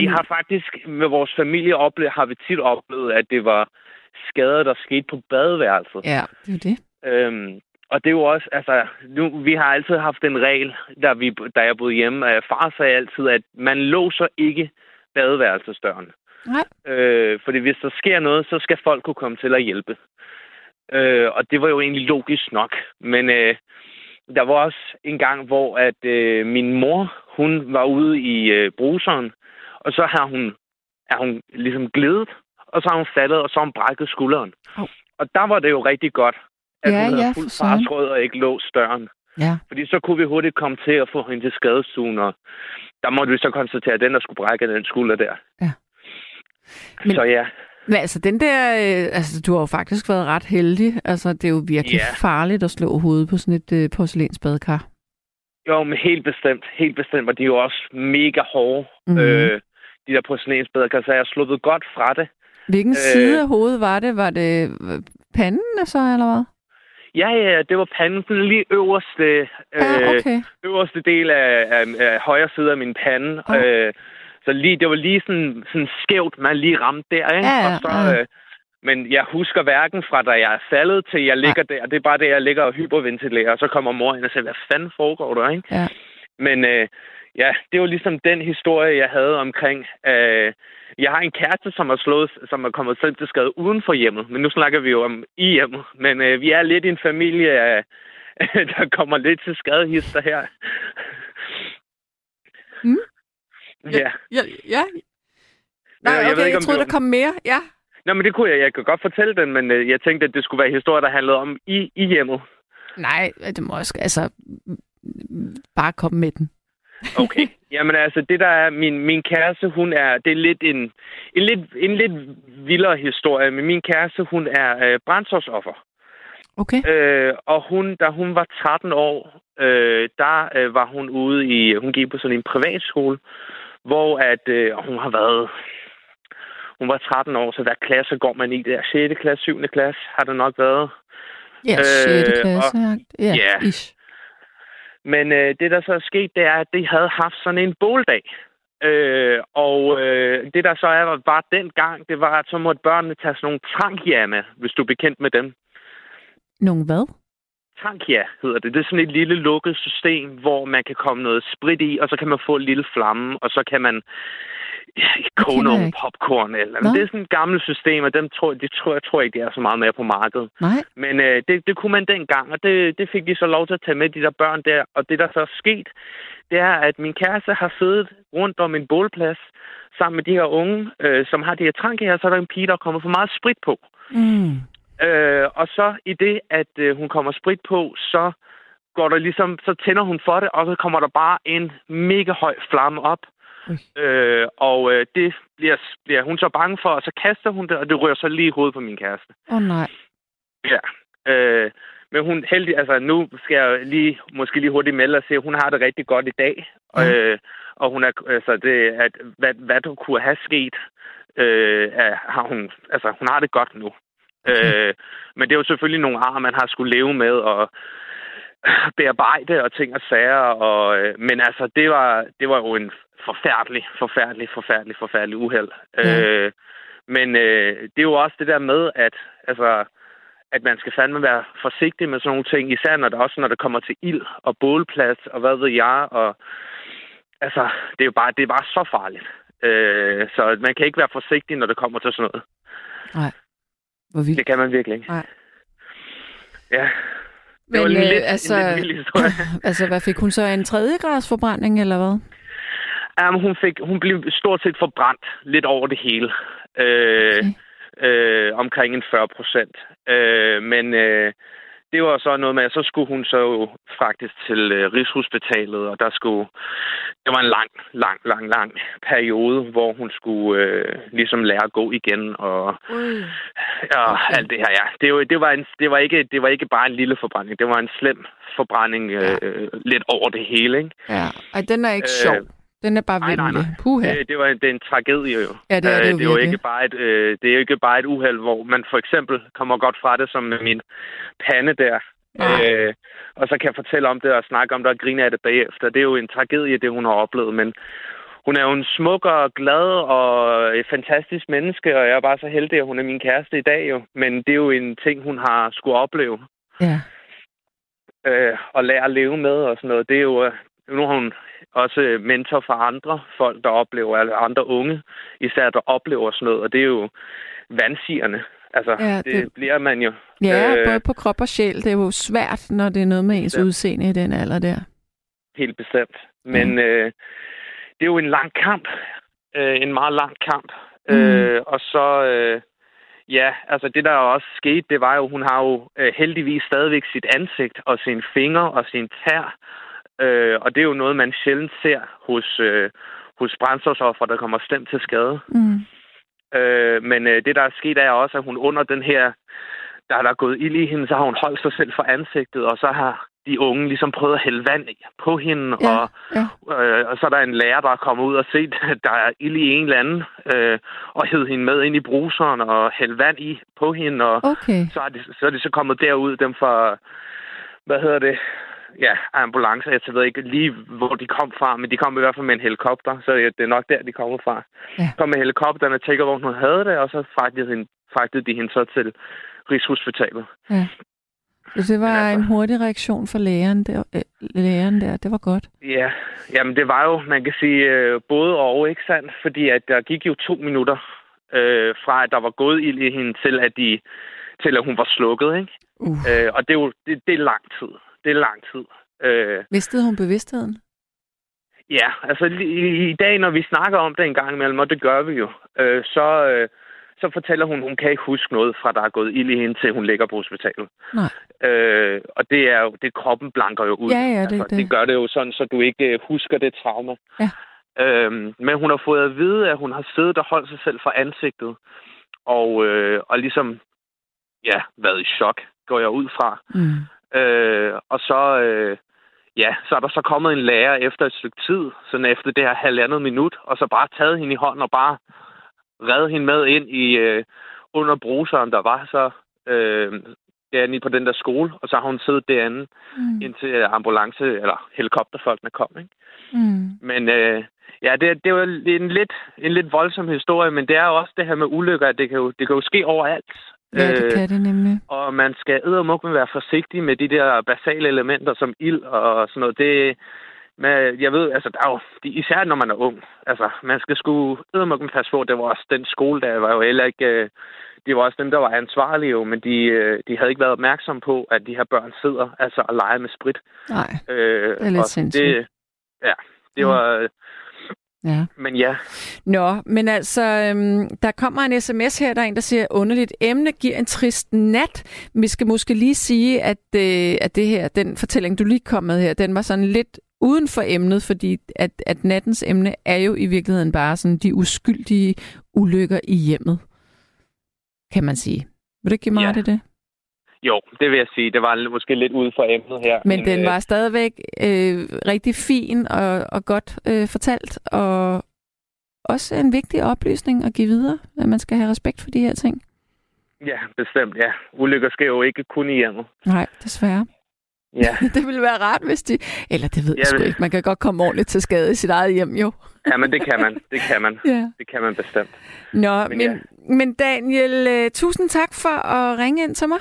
[0.00, 3.68] vi har faktisk med vores familie oplevet, har vi tit oplevet, at det var
[4.28, 6.00] skader, der skete på badeværelset.
[6.04, 6.78] Ja, det er det.
[7.04, 11.12] Øhm, og det er jo også, altså, nu, vi har altid haft en regel, da,
[11.12, 12.34] vi, da jeg boede hjemme.
[12.34, 14.70] Øh, far sagde altid, at man låser ikke
[15.14, 16.12] badeværelsesdøren.
[16.46, 16.94] Nej.
[16.94, 19.96] Øh, fordi hvis der sker noget, så skal folk kunne komme til at hjælpe.
[20.92, 22.76] Øh, og det var jo egentlig logisk nok.
[23.00, 23.54] Men øh,
[24.34, 28.72] der var også en gang, hvor at øh, min mor, hun var ude i øh,
[28.78, 29.32] bruseren,
[29.80, 30.54] og så har hun,
[31.10, 32.28] er hun ligesom glædet,
[32.68, 34.52] og så har hun faldet, og så har hun brækket skulderen.
[34.76, 34.86] Au.
[35.18, 36.36] Og der var det jo rigtig godt,
[36.82, 39.08] at Ja, hun havde ja, fuldt farsråd og ikke låst døren.
[39.38, 39.52] Ja.
[39.68, 42.34] Fordi så kunne vi hurtigt komme til at få hende til skadestuen, og
[43.02, 45.34] der måtte vi så konstatere, at den, der skulle brække den skulder der.
[45.60, 45.72] Ja.
[47.04, 47.14] Men...
[47.14, 47.46] Så ja,
[47.86, 50.92] Men altså, den der, øh, altså, du har jo faktisk været ret heldig.
[51.04, 52.14] Altså, det er jo virkelig Ja.
[52.28, 54.86] farligt at slå hovedet på sådan et øh, porcelænsbadekar.
[55.68, 59.16] jo, men helt bestemt, helt bestemt, og de er jo også mega hårde, Mhm.
[59.16, 59.30] mm-hmm.
[59.30, 59.60] øh,
[60.06, 62.28] de der porcelænsbæder, så jeg er sluppet godt fra det.
[62.68, 62.96] Hvilken Øh.
[63.12, 64.16] side af hovedet var det?
[64.16, 64.98] Var det øh,
[65.34, 66.44] panden så, eller hvad?
[67.14, 69.28] Ja, ja, det var panden, sådan lige øverste,
[69.74, 70.38] øh, okay.
[70.64, 73.42] øverste del af, af, af højre side af min pande.
[73.48, 73.62] Ah.
[73.64, 73.92] Øh,
[74.46, 77.48] så lige, det var lige sådan, sådan skævt, man lige ramte der, ikke?
[77.48, 78.20] Ja, ja, og så, ja.
[78.20, 78.26] øh,
[78.82, 81.86] men jeg husker hverken fra, da jeg er faldet, til jeg ligger der.
[81.86, 84.42] Det er bare det, jeg ligger og hyperventilerer, og så kommer mor ind og siger,
[84.42, 85.68] hvad fanden foregår der, ikke?
[85.70, 85.86] Ja.
[86.38, 86.88] Men øh,
[87.42, 89.86] ja, det var ligesom den historie, jeg havde omkring...
[90.06, 90.52] Øh,
[90.98, 93.92] jeg har en kæreste, som er, slået, som er kommet selv til skade uden for
[93.92, 95.84] hjemmet, men nu snakker vi jo om i hjemmet.
[95.94, 97.84] Men øh, vi er lidt en familie, af,
[98.72, 100.46] der kommer lidt til skadehister her.
[102.84, 102.98] Mm.
[103.92, 104.10] Ja.
[104.32, 104.84] Ja, ja.
[106.02, 107.32] Nej, jeg okay, ved jeg, ikke, jeg troede, der kom mere.
[107.44, 107.58] Ja.
[108.06, 108.58] Nå, men det kunne jeg.
[108.58, 111.10] Jeg kan godt fortælle den, men øh, jeg tænkte, at det skulle være historie, der
[111.10, 112.40] handlede om i, i hjemmet.
[112.96, 114.30] Nej, det må også, altså,
[115.76, 116.50] bare komme med den.
[117.18, 117.46] Okay.
[117.76, 120.92] Jamen altså, det der er, min, min kæreste, hun er, det er lidt en,
[121.36, 122.12] en, lidt, en lidt
[122.66, 125.84] vildere historie, men min kæreste, hun er øh, brændstofsoffer.
[126.56, 126.80] Okay.
[126.88, 131.74] Øh, og hun, da hun var 13 år, øh, der øh, var hun ude i,
[131.74, 133.18] hun gik på sådan en privatskole,
[133.86, 135.48] hvor at, øh, hun har været,
[136.78, 139.20] hun var 13 år, så hver klasse går man i der, 6.
[139.20, 139.62] klasse, 7.
[139.68, 140.90] klasse har det nok været.
[141.70, 142.40] Ja, øh, 6.
[142.40, 142.76] klasse.
[142.76, 143.66] og- ja, ja.
[143.68, 143.92] ish.
[145.04, 147.74] Men øh, det, der så er sket, det er, at de havde haft sådan en
[147.80, 148.22] båldag.
[148.82, 152.80] Øh, og øh, det, der så er, var den gang, det var, at så måtte
[152.82, 153.60] børnene tage sådan nogle
[154.26, 155.54] med, hvis du er bekendt med dem.
[156.60, 157.04] Nogle hvad?
[157.82, 158.74] Tankja hedder det.
[158.74, 162.08] Det er sådan et lille lukket system, hvor man kan komme noget sprit i, og
[162.08, 164.02] så kan man få en lille flamme, og så kan man
[165.42, 166.54] koge nogle popcorn.
[166.54, 166.88] Eller, Nå.
[166.94, 169.46] det er sådan et gammelt system, og dem tror, det tror, jeg tror ikke, det
[169.46, 170.48] er så meget mere på markedet.
[170.60, 170.80] Nej.
[170.96, 173.74] Men øh, det, det kunne man dengang, og det, det fik de så lov til
[173.74, 174.84] at tage med, de der børn der.
[174.94, 175.88] Og det, der så er sket,
[176.50, 179.38] det er, at min kæreste har siddet rundt om en bålplads
[179.98, 182.38] sammen med de her unge, øh, som har de her tranke her, så er der
[182.38, 183.78] en pige, der kommer for meget sprit på.
[184.10, 184.60] Mm.
[185.02, 188.32] Øh, og så i det, at øh, hun kommer sprit på, så
[188.94, 192.32] går der ligesom, så tænder hun for det, og så kommer der bare en mega
[192.32, 193.18] høj flamme op.
[193.98, 197.76] Øh, og øh, det bliver, bliver hun så bange for, og så kaster hun det,
[197.76, 199.32] og det rører så lige i hovedet på min kæreste.
[199.50, 199.88] Åh oh, nej.
[200.64, 200.80] Ja.
[201.32, 201.70] Øh,
[202.12, 205.54] men hun heldig, altså nu skal jeg lige, måske lige hurtigt melde og at hun
[205.54, 206.72] har det rigtig godt i dag.
[206.96, 207.12] Ja.
[207.12, 207.38] Øh,
[207.76, 210.74] og hun er, altså det, at, hvad, hvad der kunne have sket,
[211.36, 211.92] øh,
[212.28, 213.90] har hun, altså hun har det godt nu.
[214.52, 214.94] Øh,
[215.36, 217.70] men det er jo selvfølgelig nogle ar, man har skulle leve med og
[218.96, 220.44] bearbejde og ting og sager.
[220.68, 222.90] Og, øh, men altså, det var, det var jo en
[223.24, 225.68] forfærdelig, forfærdelig, forfærdelig, forfærdelig uheld.
[225.98, 226.20] Ja.
[226.20, 226.52] Øh,
[227.08, 229.14] men øh, det er jo også det der med, at
[229.48, 229.84] altså,
[230.52, 233.48] at man skal fandme være forsigtig med sådan nogle ting, især når det også når
[233.48, 236.36] det kommer til ild og bålplads og hvad ved jeg, og
[237.40, 239.28] altså, det er jo bare, det er bare så farligt.
[239.62, 242.42] Øh, så man kan ikke være forsigtig, når det kommer til sådan noget.
[243.14, 243.32] Nej.
[244.10, 244.38] Hvor vildt.
[244.38, 245.08] Det kan man virkelig ikke.
[245.08, 245.26] Nej.
[246.70, 246.88] ja,
[247.68, 249.32] Men var en øh, lidt- en altså, lidt vild historie.
[249.68, 250.42] altså, hvad fik hun så?
[250.42, 252.18] En tredje grads forbrænding, eller hvad?
[253.20, 256.30] Jamen, hun, fik, hun blev stort set forbrændt lidt over det hele.
[256.78, 258.06] Øh, Okay.
[258.08, 259.76] øh, omkring en 40 procent.
[260.08, 261.32] Øh, men øh,
[261.92, 263.68] det var så noget med, at så skulle hun så jo
[263.98, 266.46] faktisk til øh, Rigshospitalet, og der skulle...
[267.24, 268.72] Det var en lang, lang, lang, lang
[269.08, 273.22] periode, hvor hun skulle øh, ligesom lære at gå igen, og, Ui.
[273.96, 274.36] og Okay.
[274.38, 274.86] alt det her, ja.
[275.00, 277.58] Det, var, det, var en, det, var ikke, det var ikke bare en lille forbrænding,
[277.58, 278.24] det var en slem
[278.56, 280.90] forbrænding øh, lidt over det hele, ikke?
[281.08, 282.36] Ja, Ej, den er ikke Øh, sjov.
[282.82, 283.66] Den er bare nej, nej, vemmelig.
[283.82, 284.08] Puha.
[284.18, 285.52] Det, det, var, det er en tragedie jo.
[285.70, 287.60] Ja, det er det jo det er jo ikke bare et, øh, det er jo
[287.60, 290.80] ikke bare et uheld, hvor man for eksempel kommer godt fra det, som med min
[291.46, 291.98] pande der.
[292.38, 292.72] Nej.
[292.72, 292.94] Øh,
[293.36, 295.40] og så kan jeg fortælle om det og snakke om det og grine af det
[295.42, 295.88] bagefter.
[295.88, 297.72] Det er jo en tragedie, det hun har oplevet, men
[298.46, 299.86] hun er jo en smuk og glad
[300.16, 300.32] og
[300.78, 303.62] et fantastisk menneske, og jeg er bare så heldig, at hun er min kæreste i
[303.62, 304.02] dag jo.
[304.14, 306.38] Men det er jo en ting, hun har skulle opleve
[306.80, 307.00] Ja.
[308.26, 310.08] øh, og lære at leve med og sådan noget.
[310.08, 310.52] Det er jo, øh,
[310.88, 311.32] nu har hun
[311.82, 315.02] også mentor for andre folk, der oplever, eller andre unge,
[315.40, 317.08] især der oplever sådan noget, og det er jo
[317.70, 318.44] vandsigerne.
[318.74, 320.12] Altså, Ja, det, det- bliver man jo.
[320.44, 321.74] Ja, Øh, både på krop og sjæl.
[321.74, 323.62] Det er jo svært, når det er noget med ens Ja.
[323.62, 324.76] udseende i den alder der.
[325.56, 326.16] Helt bestemt.
[326.44, 327.04] Men øh,
[327.96, 328.88] det er jo en lang kamp.
[329.56, 330.72] Øh, en meget lang kamp.
[331.08, 331.16] Mm.
[331.16, 332.60] Øh, og så, øh,
[333.28, 337.02] ja, altså det der også skete, det var jo, hun har jo øh, heldigvis stadigvæk
[337.12, 339.56] sit ansigt og sine fingre og sin tær.
[340.20, 342.90] Øh, og det er jo noget, man sjældent ser hos, øh,
[343.38, 345.38] hos brændstofsoffer, der kommer stemt til skade.
[345.48, 345.78] Mm.
[346.58, 349.32] Øh, men øh, det, der er sket, er også, at hun under den her,
[350.08, 352.64] der er der gået ild i hende, så har hun holdt sig selv for ansigtet,
[352.64, 356.10] og så har de unge ligesom prøvet at hælde vand i- på hende, Ja, og,
[356.34, 356.44] ja.
[356.82, 359.10] øh, og så er der en lærer, der er kommet ud og set, at der
[359.12, 360.22] er ild i en eller anden,
[360.54, 360.78] øh,
[361.14, 364.82] og hed hende med ind i bruseren og hælde vand i på hende, og Okay.
[364.94, 366.96] så, er de, så er de så kommet derud, dem fra,
[367.86, 368.38] hvad hedder det,
[369.00, 372.34] ja, ambulance, jeg ved ikke lige, hvor de kom fra, men de kom i hvert
[372.34, 374.62] fald med en helikopter, så det er nok der, de kommer fra.
[374.98, 375.08] Ja.
[375.18, 378.54] Kom med helikopteren og tjekker, hvor hun havde det, og så fragtede, hende, fragtede de
[378.54, 379.12] hende så til
[379.70, 380.44] Rigshospitalet.
[380.70, 380.86] Ja.
[381.76, 384.02] Så det var Men altså- en hurtig reaktion fra lægeren der.
[384.14, 384.22] Øh,
[384.54, 385.16] lægeren der.
[385.16, 385.64] Det var godt.
[385.82, 386.10] Ja,
[386.54, 389.32] jamen det var jo, man kan sige, øh, både og, ikke sandt?
[389.42, 390.96] Fordi at der gik jo to minutter
[391.52, 394.00] øh, fra, at der var gået ild i hende, til at, de,
[394.62, 395.72] til at hun var slukket, ikke?
[396.00, 396.18] Uh.
[396.30, 397.88] Øh, og det er jo det, det er lang tid.
[398.26, 398.84] Det er lang tid.
[399.28, 400.76] Øh, Mistede hun bevidstheden?
[401.90, 405.00] Ja, altså i, i dag, når vi snakker om det en gang imellem, og det
[405.00, 406.68] gør vi jo, øh, så, øh,
[407.20, 409.80] så fortæller hun, hun kan ikke huske noget fra, der er gået ild i hende,
[409.80, 410.88] til hun ligger på hospitalet.
[411.14, 411.68] Nej.
[411.70, 414.10] Øh, og det er jo, det kroppen blanker jo ud.
[414.10, 416.58] Ja, ja, det- altså, det- det gør det jo sådan, så du ikke øh, husker
[416.58, 417.14] det trauma.
[417.40, 417.50] Ja.
[418.04, 421.00] Øhm, men hun har fået at vide, at hun har siddet og holdt sig selv
[421.02, 421.76] for ansigtet,
[422.46, 423.80] og, øh, og ligesom,
[424.64, 426.62] ja, været i chok, går jeg ud fra.
[426.74, 427.00] Mm.
[427.34, 428.96] Øh, og så, øh,
[429.56, 432.64] ja, så er der så kommet en lærer efter et stykke tid, sådan efter det
[432.64, 435.16] her halvandet minut, og så bare taget hende i hånden og bare
[436.02, 437.44] reddet hende med ind i øh,
[437.92, 439.30] under bruseren, der var så
[439.72, 440.22] øh,
[440.72, 442.86] derinde på den der skole, og så har hun siddet derinde,
[443.16, 443.40] Mm.
[443.42, 445.88] indtil ambulance eller helikopterfolkene kom.
[445.98, 446.10] Ikke?
[446.52, 446.90] Mm.
[447.00, 447.64] Men øh,
[448.02, 451.32] ja, det, det var en lidt, en lidt voldsom historie, men det er jo også
[451.36, 453.52] det her med ulykker, at det kan jo, det kan jo ske overalt.
[453.94, 455.00] Ja, det kan det nemlig.
[455.08, 459.60] Og man skal eddermukke være forsigtig med de der basale elementer som ild og sådan
[459.60, 459.78] noget.
[459.78, 460.18] Det,
[460.78, 464.16] men jeg ved, altså, der er jo, især når man er ung, altså, man skal
[464.16, 465.44] sgu eddermukke passe på.
[465.44, 467.48] Det var også den skole, der var jo heller ikke, øh,
[468.06, 470.72] det var også dem, der var ansvarlige jo, men de, øh, de havde ikke været
[470.72, 473.58] opmærksomme på, at de her børn sidder altså og leger med sprit.
[473.90, 474.10] Nej.
[474.28, 475.44] Øh, Det er lidt sindssygt.
[475.44, 475.66] Det,
[476.24, 476.32] ja,
[476.76, 476.90] det Mm.
[476.90, 477.28] var,
[478.26, 478.44] Ja.
[478.58, 478.94] men ja,
[479.46, 483.32] Nå, men altså, øhm, der kommer en sms her, der er en, der siger, underligt
[483.40, 485.02] emne giver en trist nat.
[485.34, 489.04] Vi skal måske lige sige, at, øh, at det her, den fortælling, du lige kom
[489.04, 493.16] med her, den var sådan lidt uden for emnet, fordi at, at nattens emne er
[493.16, 495.34] jo i virkeligheden bare sådan de uskyldige
[495.74, 496.78] ulykker i hjemmet,
[498.12, 498.66] kan man sige.
[499.02, 499.62] Vil du ikke give mig Ja.
[499.62, 499.80] det?
[500.66, 501.50] Jo, det vil jeg sige.
[501.50, 503.20] Det var måske lidt ude for emnet her.
[503.24, 504.98] Men den øh, var stadigvæk øh,
[505.32, 508.44] rigtig fin og, og godt øh, fortalt, og
[509.24, 512.54] også en vigtig oplysning at give videre, at man skal have respekt for de her
[512.54, 512.82] ting.
[513.66, 514.50] Ja, bestemt, ja.
[514.72, 516.26] Ulykker sker jo ikke kun i hjemmet.
[516.46, 517.26] Nej, desværre.
[517.96, 519.38] Ja, Det ville være rart, hvis de...
[519.70, 520.60] Eller det ved jeg Ja, sgu men- ikke.
[520.60, 522.72] Man kan godt komme ordentligt til skade i sit eget hjem, jo.
[523.10, 523.74] ja men det kan man.
[523.90, 524.38] Det kan man.
[524.44, 524.70] Ja.
[524.78, 525.50] Det kan man bestemt.
[525.92, 526.94] Nå, men, Men men, ja.
[526.94, 529.98] men Daniel, uh, tusind tak for at ringe ind til mig.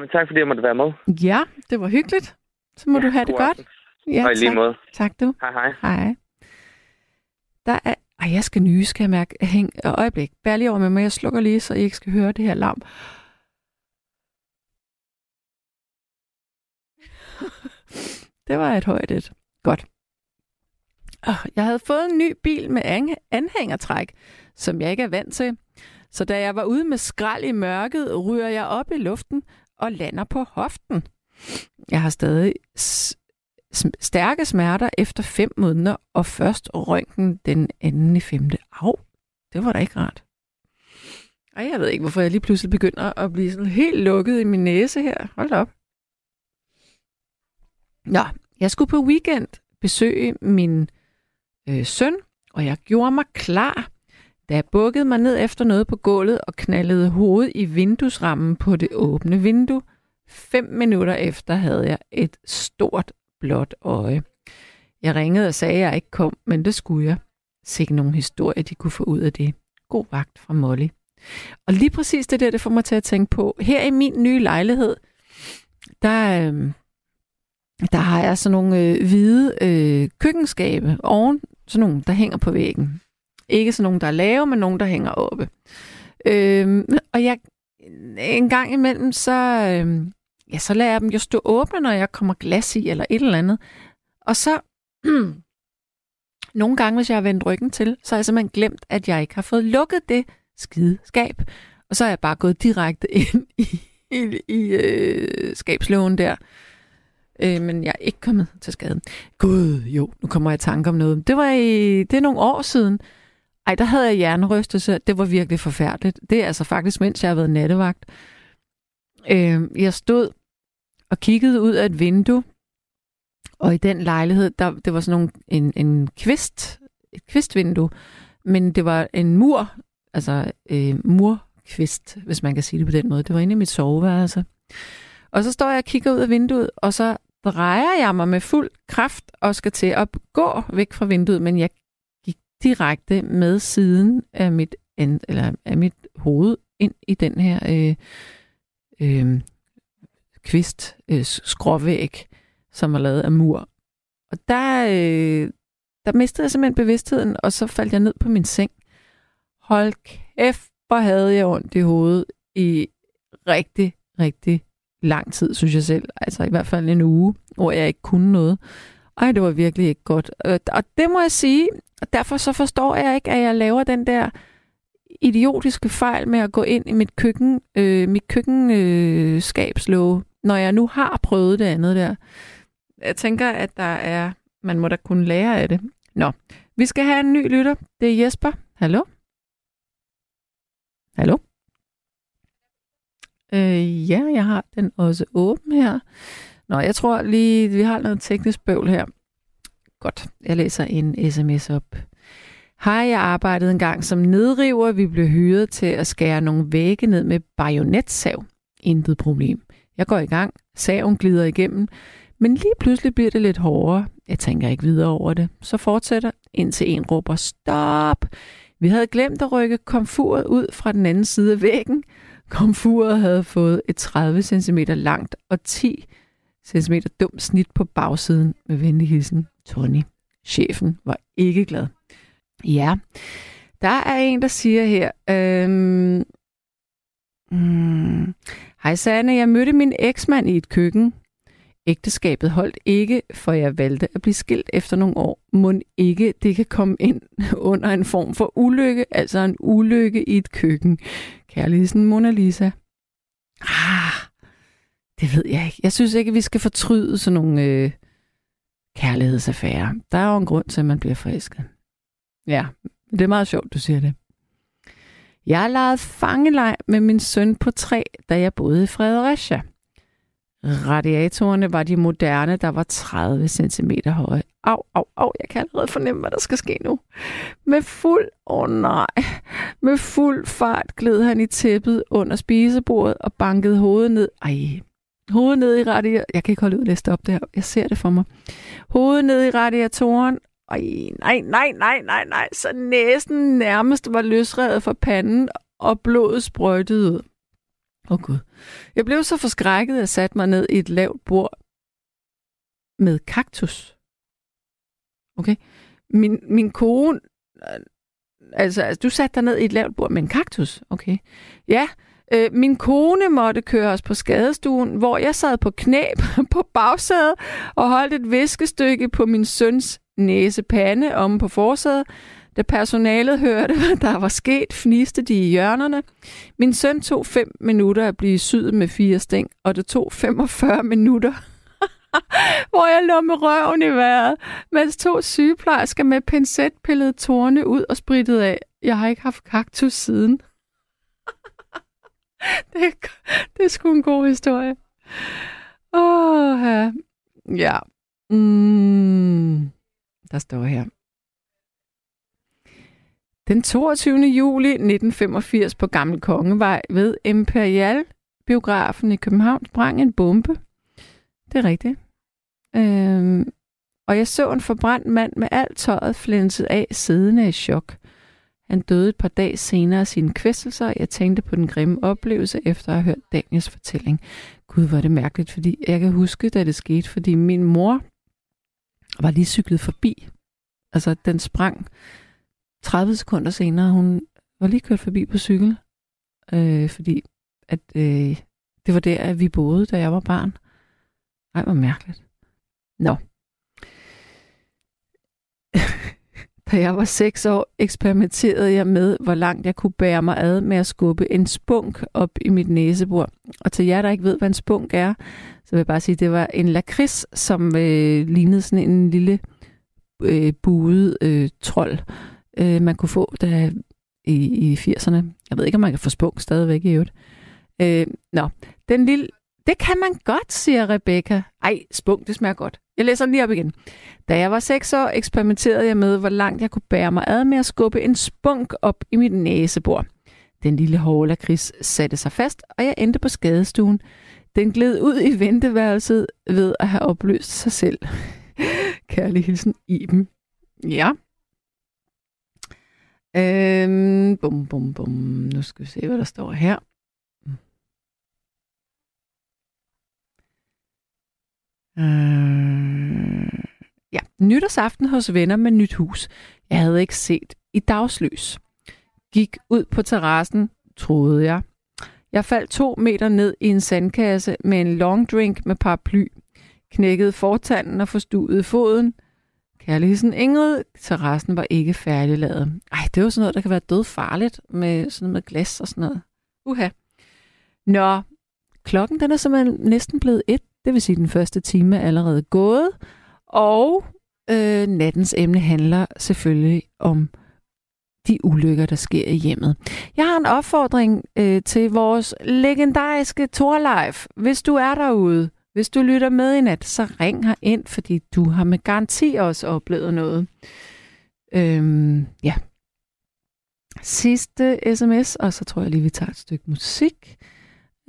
[0.00, 0.92] Jamen, tak fordi jeg måtte være med.
[1.22, 2.36] Ja, det var hyggeligt.
[2.76, 3.50] Så må Ja, du have det god godt.
[3.58, 3.64] aften.
[4.06, 4.54] Ja, Og i lige tak.
[4.54, 4.74] måde.
[4.92, 5.34] tak du.
[5.40, 5.72] Hej hej.
[5.82, 6.14] Hej.
[7.66, 7.94] Der er...
[8.18, 9.36] Ej, jeg skal nyse, skal jeg mærke.
[9.46, 10.32] Hæng et øjeblik.
[10.44, 11.02] Bær lige over med mig.
[11.02, 12.82] Jeg slukker lige, så I ikke skal høre det her larm.
[18.48, 19.32] det var et højt et.
[19.62, 19.84] Godt.
[21.56, 22.82] Jeg havde fået en ny bil med
[23.30, 24.12] anhængertræk,
[24.56, 25.56] som jeg ikke er vant til.
[26.10, 29.42] Så da jeg var ude med skrald i mørket, ryger jeg op i luften
[29.80, 31.06] og lander på hoften.
[31.90, 32.54] Jeg har stadig
[34.00, 38.58] stærke smerter efter fem måneder, og først røntgen den anden i femte.
[38.72, 38.94] Au,
[39.52, 40.24] det var da ikke rart.
[41.56, 44.44] Og jeg ved ikke, hvorfor jeg lige pludselig begynder at blive sådan helt lukket i
[44.44, 45.26] min næse her.
[45.36, 45.70] Hold op.
[48.04, 49.48] Nå, jeg skulle på weekend
[49.80, 50.90] besøge min
[51.68, 52.16] øh, søn,
[52.52, 53.90] og jeg gjorde mig klar,
[54.50, 58.76] da jeg bukkede mig ned efter noget på gulvet og knaldede hovedet i vinduesrammen på
[58.76, 59.82] det åbne vindue.
[60.28, 64.22] Fem minutter efter havde jeg et stort blåt øje.
[65.02, 67.16] Jeg ringede og sagde, at jeg ikke kom, men det skulle jeg.
[67.64, 69.54] Sikke nogen historie, de kunne få ud af det.
[69.88, 70.88] God vagt fra Molly.
[71.66, 73.56] Og lige præcis det der, det får mig til at tænke på.
[73.60, 74.96] Her i min nye lejlighed,
[76.02, 76.72] der, øh,
[77.92, 82.50] der har jeg sådan nogle øh, hvide øh, køkkenskabe oven, sådan nogle, der hænger på
[82.50, 83.00] væggen.
[83.50, 85.48] Ikke sådan nogen, der er lave, men nogen, der hænger oppe.
[86.26, 87.38] Øhm, og jeg
[88.18, 90.12] en gang imellem, så, øhm,
[90.52, 93.22] ja, så lader jeg dem jo stå åbne, når jeg kommer glas i, eller et
[93.22, 93.58] eller andet.
[94.20, 94.60] Og så,
[96.54, 99.20] nogle gange, hvis jeg har vendt ryggen til, så har jeg simpelthen glemt, at jeg
[99.20, 100.24] ikke har fået lukket det
[100.56, 101.42] skide skab.
[101.90, 106.36] Og så er jeg bare gået direkte ind i, i, i øh, skabslågen der.
[107.42, 109.00] Øh, men jeg er ikke kommet til skade.
[109.38, 111.26] Gud, jo, nu kommer jeg i tanke om noget.
[111.26, 113.00] Det var i, det er nogle år siden.
[113.70, 114.98] Ej, der havde jeg hjernerystelse.
[114.98, 116.20] Det var virkelig forfærdeligt.
[116.30, 118.06] Det er altså faktisk, mens jeg har været nattevagt.
[119.30, 120.30] Øh, jeg stod
[121.10, 122.42] og kiggede ud af et vindue,
[123.58, 126.80] og i den lejlighed, der, det var sådan nogle, en, en kvist,
[127.12, 127.90] et kvistvindue,
[128.44, 129.74] men det var en mur,
[130.14, 133.22] altså øh, murkvist, hvis man kan sige det på den måde.
[133.22, 134.44] Det var inde i mit soveværelse.
[135.30, 138.40] Og så står jeg og kigger ud af vinduet, og så drejer jeg mig med
[138.40, 141.70] fuld kraft og skal til at gå væk fra vinduet, men jeg
[142.62, 147.94] direkte med siden af mit, eller af mit hoved ind i den her øh,
[149.00, 149.40] øh,
[150.42, 152.28] kvist øh, skråvæg,
[152.72, 153.68] som er lavet af mur.
[154.32, 155.50] Og der, øh,
[156.04, 158.70] der mistede jeg simpelthen bevidstheden, og så faldt jeg ned på min seng.
[159.62, 162.88] Hold kæft, hvor havde jeg ondt i hovedet i
[163.46, 164.64] rigtig, rigtig
[165.02, 166.08] lang tid, synes jeg selv.
[166.16, 168.58] Altså i hvert fald en uge, hvor jeg ikke kunne noget.
[169.16, 170.30] Ej, det var virkelig ikke godt.
[170.46, 171.68] Øh, og det må jeg sige,
[172.00, 174.30] og derfor så forstår jeg ikke, at jeg laver den der
[175.20, 180.72] idiotiske fejl med at gå ind i mit køkken, øh, mit køkkenskabslåge, øh, når jeg
[180.72, 182.14] nu har prøvet det andet der.
[182.98, 184.32] Jeg tænker, at der er,
[184.62, 185.80] man må da kunne lære af det.
[186.14, 186.32] Nå,
[186.76, 187.74] vi skal have en ny lytter.
[188.00, 188.52] Det er Jesper.
[188.74, 189.02] Hallo?
[191.16, 191.36] Hallo?
[193.54, 195.98] Øh, ja, jeg har den også åben her.
[196.68, 199.06] Nå, jeg tror lige, vi har noget teknisk bøvl her.
[200.00, 201.96] Godt, jeg læser en sms op.
[202.84, 204.92] Hej, jeg arbejdede engang som nedriver.
[204.92, 208.44] Vi blev hyret til at skære nogle vægge ned med bajonetsav.
[208.80, 209.62] Intet problem.
[209.98, 210.54] Jeg går i gang.
[210.76, 211.88] Saven glider igennem.
[212.38, 214.06] Men lige pludselig bliver det lidt hårdere.
[214.28, 215.48] Jeg tænker ikke videre over det.
[215.62, 218.24] Så fortsætter, indtil en råber stop.
[218.80, 222.02] Vi havde glemt at rykke komfuret ud fra den anden side af væggen.
[222.48, 226.04] Komfuret havde fået et 30 cm langt og 10
[226.66, 230.02] cm dumt snit på bagsiden med venlig hilsen Tony.
[230.46, 231.86] Chefen var ikke glad.
[232.64, 232.96] Ja,
[233.82, 236.24] der er en, der siger her, øhm,
[237.50, 238.34] hmm,
[238.82, 241.14] Hej Sanne, jeg mødte min eksmand i et køkken.
[241.86, 245.40] Ægteskabet holdt ikke, for jeg valgte at blive skilt efter nogle år.
[245.52, 247.20] Må ikke det kan komme ind
[247.72, 250.98] under en form for ulykke, altså en ulykke i et køkken.
[251.48, 252.70] Kærligheden Mona Lisa.
[253.60, 254.12] Ah,
[255.20, 255.80] det ved jeg ikke.
[255.82, 257.90] Jeg synes ikke, at vi skal fortryde sådan nogle øh,
[258.96, 259.94] kærlighedsaffære.
[260.12, 261.64] Der er jo en grund til, at man bliver forelsket.
[262.46, 262.66] Ja,
[263.10, 264.14] det er meget sjovt, du siger det.
[265.46, 269.62] Jeg legede fangelej med min søn på tre, da jeg boede i Fredericia.
[270.64, 274.42] Radiatorerne var de moderne, der var 30 cm høje.
[274.64, 276.98] Au, au, au, jeg kan allerede fornemme, hvad der skal ske nu.
[277.66, 279.06] Med fuld, åh oh nej,
[279.82, 284.28] med fuld fart gled han i tæppet under spisebordet og bankede hovedet ned.
[284.42, 284.80] Ej,
[285.30, 286.24] hovedet ned i radiatoren.
[286.34, 287.40] Jeg kan ikke holde ud at læse op det her.
[287.56, 288.24] Jeg ser det for mig.
[288.88, 290.38] Hovedet ned i radiatoren.
[290.68, 290.80] Ej,
[291.18, 292.48] nej, nej, nej, nej, nej.
[292.52, 295.48] Så næsten nærmest var løsredet fra panden,
[295.80, 297.22] og blodet sprøjtede ud.
[298.10, 298.38] Åh oh, gud.
[298.96, 301.58] Jeg blev så forskrækket, at jeg satte mig ned i et lavt bord
[302.98, 303.96] med kaktus.
[305.36, 305.56] Okay?
[306.10, 307.20] Min, min kone...
[308.52, 310.82] Altså, altså, du satte dig ned i et lavt bord med en kaktus.
[310.90, 311.18] Okay.
[311.68, 311.88] Ja,
[312.32, 316.04] Øh, min kone måtte køre os på skadestuen, hvor jeg sad på knæ
[316.54, 317.34] på bagsædet
[317.74, 322.06] og holdt et viskestykke på min søns næsepande om på forsædet.
[322.56, 326.02] Da personalet hørte, hvad der var sket, fniste de i hjørnerne.
[326.58, 330.82] Min søn tog 5 minutter at blive syet med fire stæng, og det tog 45
[330.82, 331.32] minutter,
[332.70, 334.34] hvor jeg lå med røven i vejret,
[334.72, 338.58] mens to sygeplejersker med pincet pillede tårne ud og sprittede af.
[338.82, 340.40] Jeg har ikke haft kaktus siden.
[342.72, 342.94] det,
[343.56, 344.76] det er sgu en god historie.
[345.92, 346.92] Åh, ja.
[347.56, 347.78] ja.
[348.30, 349.70] Mm.
[350.30, 350.84] Der står her.
[353.48, 354.18] Den 22.
[354.18, 358.04] juli 1985 på Gammel Kongevej ved Imperial
[358.50, 360.56] biografen i København sprang en bombe.
[361.52, 361.98] Det er rigtigt.
[362.76, 363.52] Øhm,
[364.06, 367.96] og jeg så en forbrændt mand med alt tøjet flænset af, siddende i chok.
[368.70, 371.98] Han døde et par dage senere af sine kvæstelser, og jeg tænkte på den grimme
[372.02, 374.20] oplevelse efter at have hørt Daniels fortælling.
[374.66, 378.02] Gud, hvor er det mærkeligt, fordi jeg kan huske, da det skete, fordi min mor
[379.22, 380.28] var lige cyklet forbi.
[380.92, 381.86] Altså, den sprang
[382.82, 383.92] 30 sekunder senere.
[383.92, 384.26] Hun
[384.60, 385.76] var lige kørt forbi på cykel,
[386.52, 387.24] øh, fordi
[387.68, 388.40] at, øh,
[388.86, 390.56] det var der, at vi boede, da jeg var barn.
[391.54, 392.24] Ej, hvor mærkeligt.
[392.98, 393.16] Nå.
[396.70, 400.60] Da jeg var seks år, eksperimenterede jeg med, hvor langt jeg kunne bære mig ad
[400.60, 403.30] med at skubbe en spunk op i mit næsebord.
[403.60, 405.14] Og til jer, der ikke ved, hvad en spunk er,
[405.64, 409.10] så vil jeg bare sige, at det var en lakrids, som øh, lignede sådan en
[409.10, 409.38] lille
[410.22, 411.98] øh, buet øh, trold,
[412.58, 413.70] øh, man kunne få der
[414.24, 415.16] i, i 80'erne.
[415.50, 417.12] Jeg ved ikke, om man kan få spunk stadigvæk i øvrigt.
[417.82, 418.48] Øh, nå,
[418.88, 419.28] den lille...
[419.66, 421.42] Det kan man godt, siger Rebecca.
[421.62, 422.80] Ej, spunk, det smager godt.
[422.96, 423.72] Jeg læser den lige op igen.
[424.28, 427.44] Da jeg var 6 år, eksperimenterede jeg med, hvor langt jeg kunne bære mig ad
[427.44, 430.06] med at skubbe en spunk op i mit næsebor.
[430.62, 434.00] Den lille hårde lakrids satte sig fast, og jeg endte på skadestuen.
[434.56, 437.98] Den gled ud i venteværelset ved at have opløst sig selv.
[439.14, 440.28] Kærlig hilsen, Iben.
[440.88, 441.10] Ja.
[443.36, 445.10] Øhm, bum, bum, bum.
[445.54, 446.78] Nu skal vi se, hvad der står her.
[452.00, 453.64] Øh,
[454.12, 456.28] ja, nytårsaften hos venner med nyt hus.
[456.70, 458.58] Jeg havde ikke set i dagslys.
[459.32, 461.62] Gik ud på terrassen, troede jeg.
[462.32, 466.26] Jeg faldt to meter ned i en sandkasse med en long drink med paraply.
[466.92, 469.14] Knækkede fortanden og forstuede foden.
[469.78, 472.80] Kærligheden Ingrid, terrassen var ikke færdiglavet.
[472.92, 475.42] Ej, det er jo sådan noget, der kan være død farligt med sådan noget med
[475.42, 476.20] glas og sådan noget.
[476.66, 476.88] Uha.
[477.86, 478.20] Nå,
[478.84, 480.62] klokken den er simpelthen næsten blevet et.
[480.84, 482.90] Det vil sige, at den første time er allerede gået.
[483.46, 484.04] Og
[484.50, 487.28] øh, nattens emne handler selvfølgelig om
[488.28, 489.76] de ulykker, der sker i hjemmet.
[490.16, 494.28] Jeg har en opfordring øh, til vores legendariske Torlife.
[494.36, 498.18] Hvis du er derude, hvis du lytter med i nat, så ring her ind, fordi
[498.18, 500.48] du har med garanti også oplevet noget.
[501.54, 502.54] Øhm, ja.
[504.02, 507.36] Sidste sms, og så tror jeg lige, vi tager et stykke musik.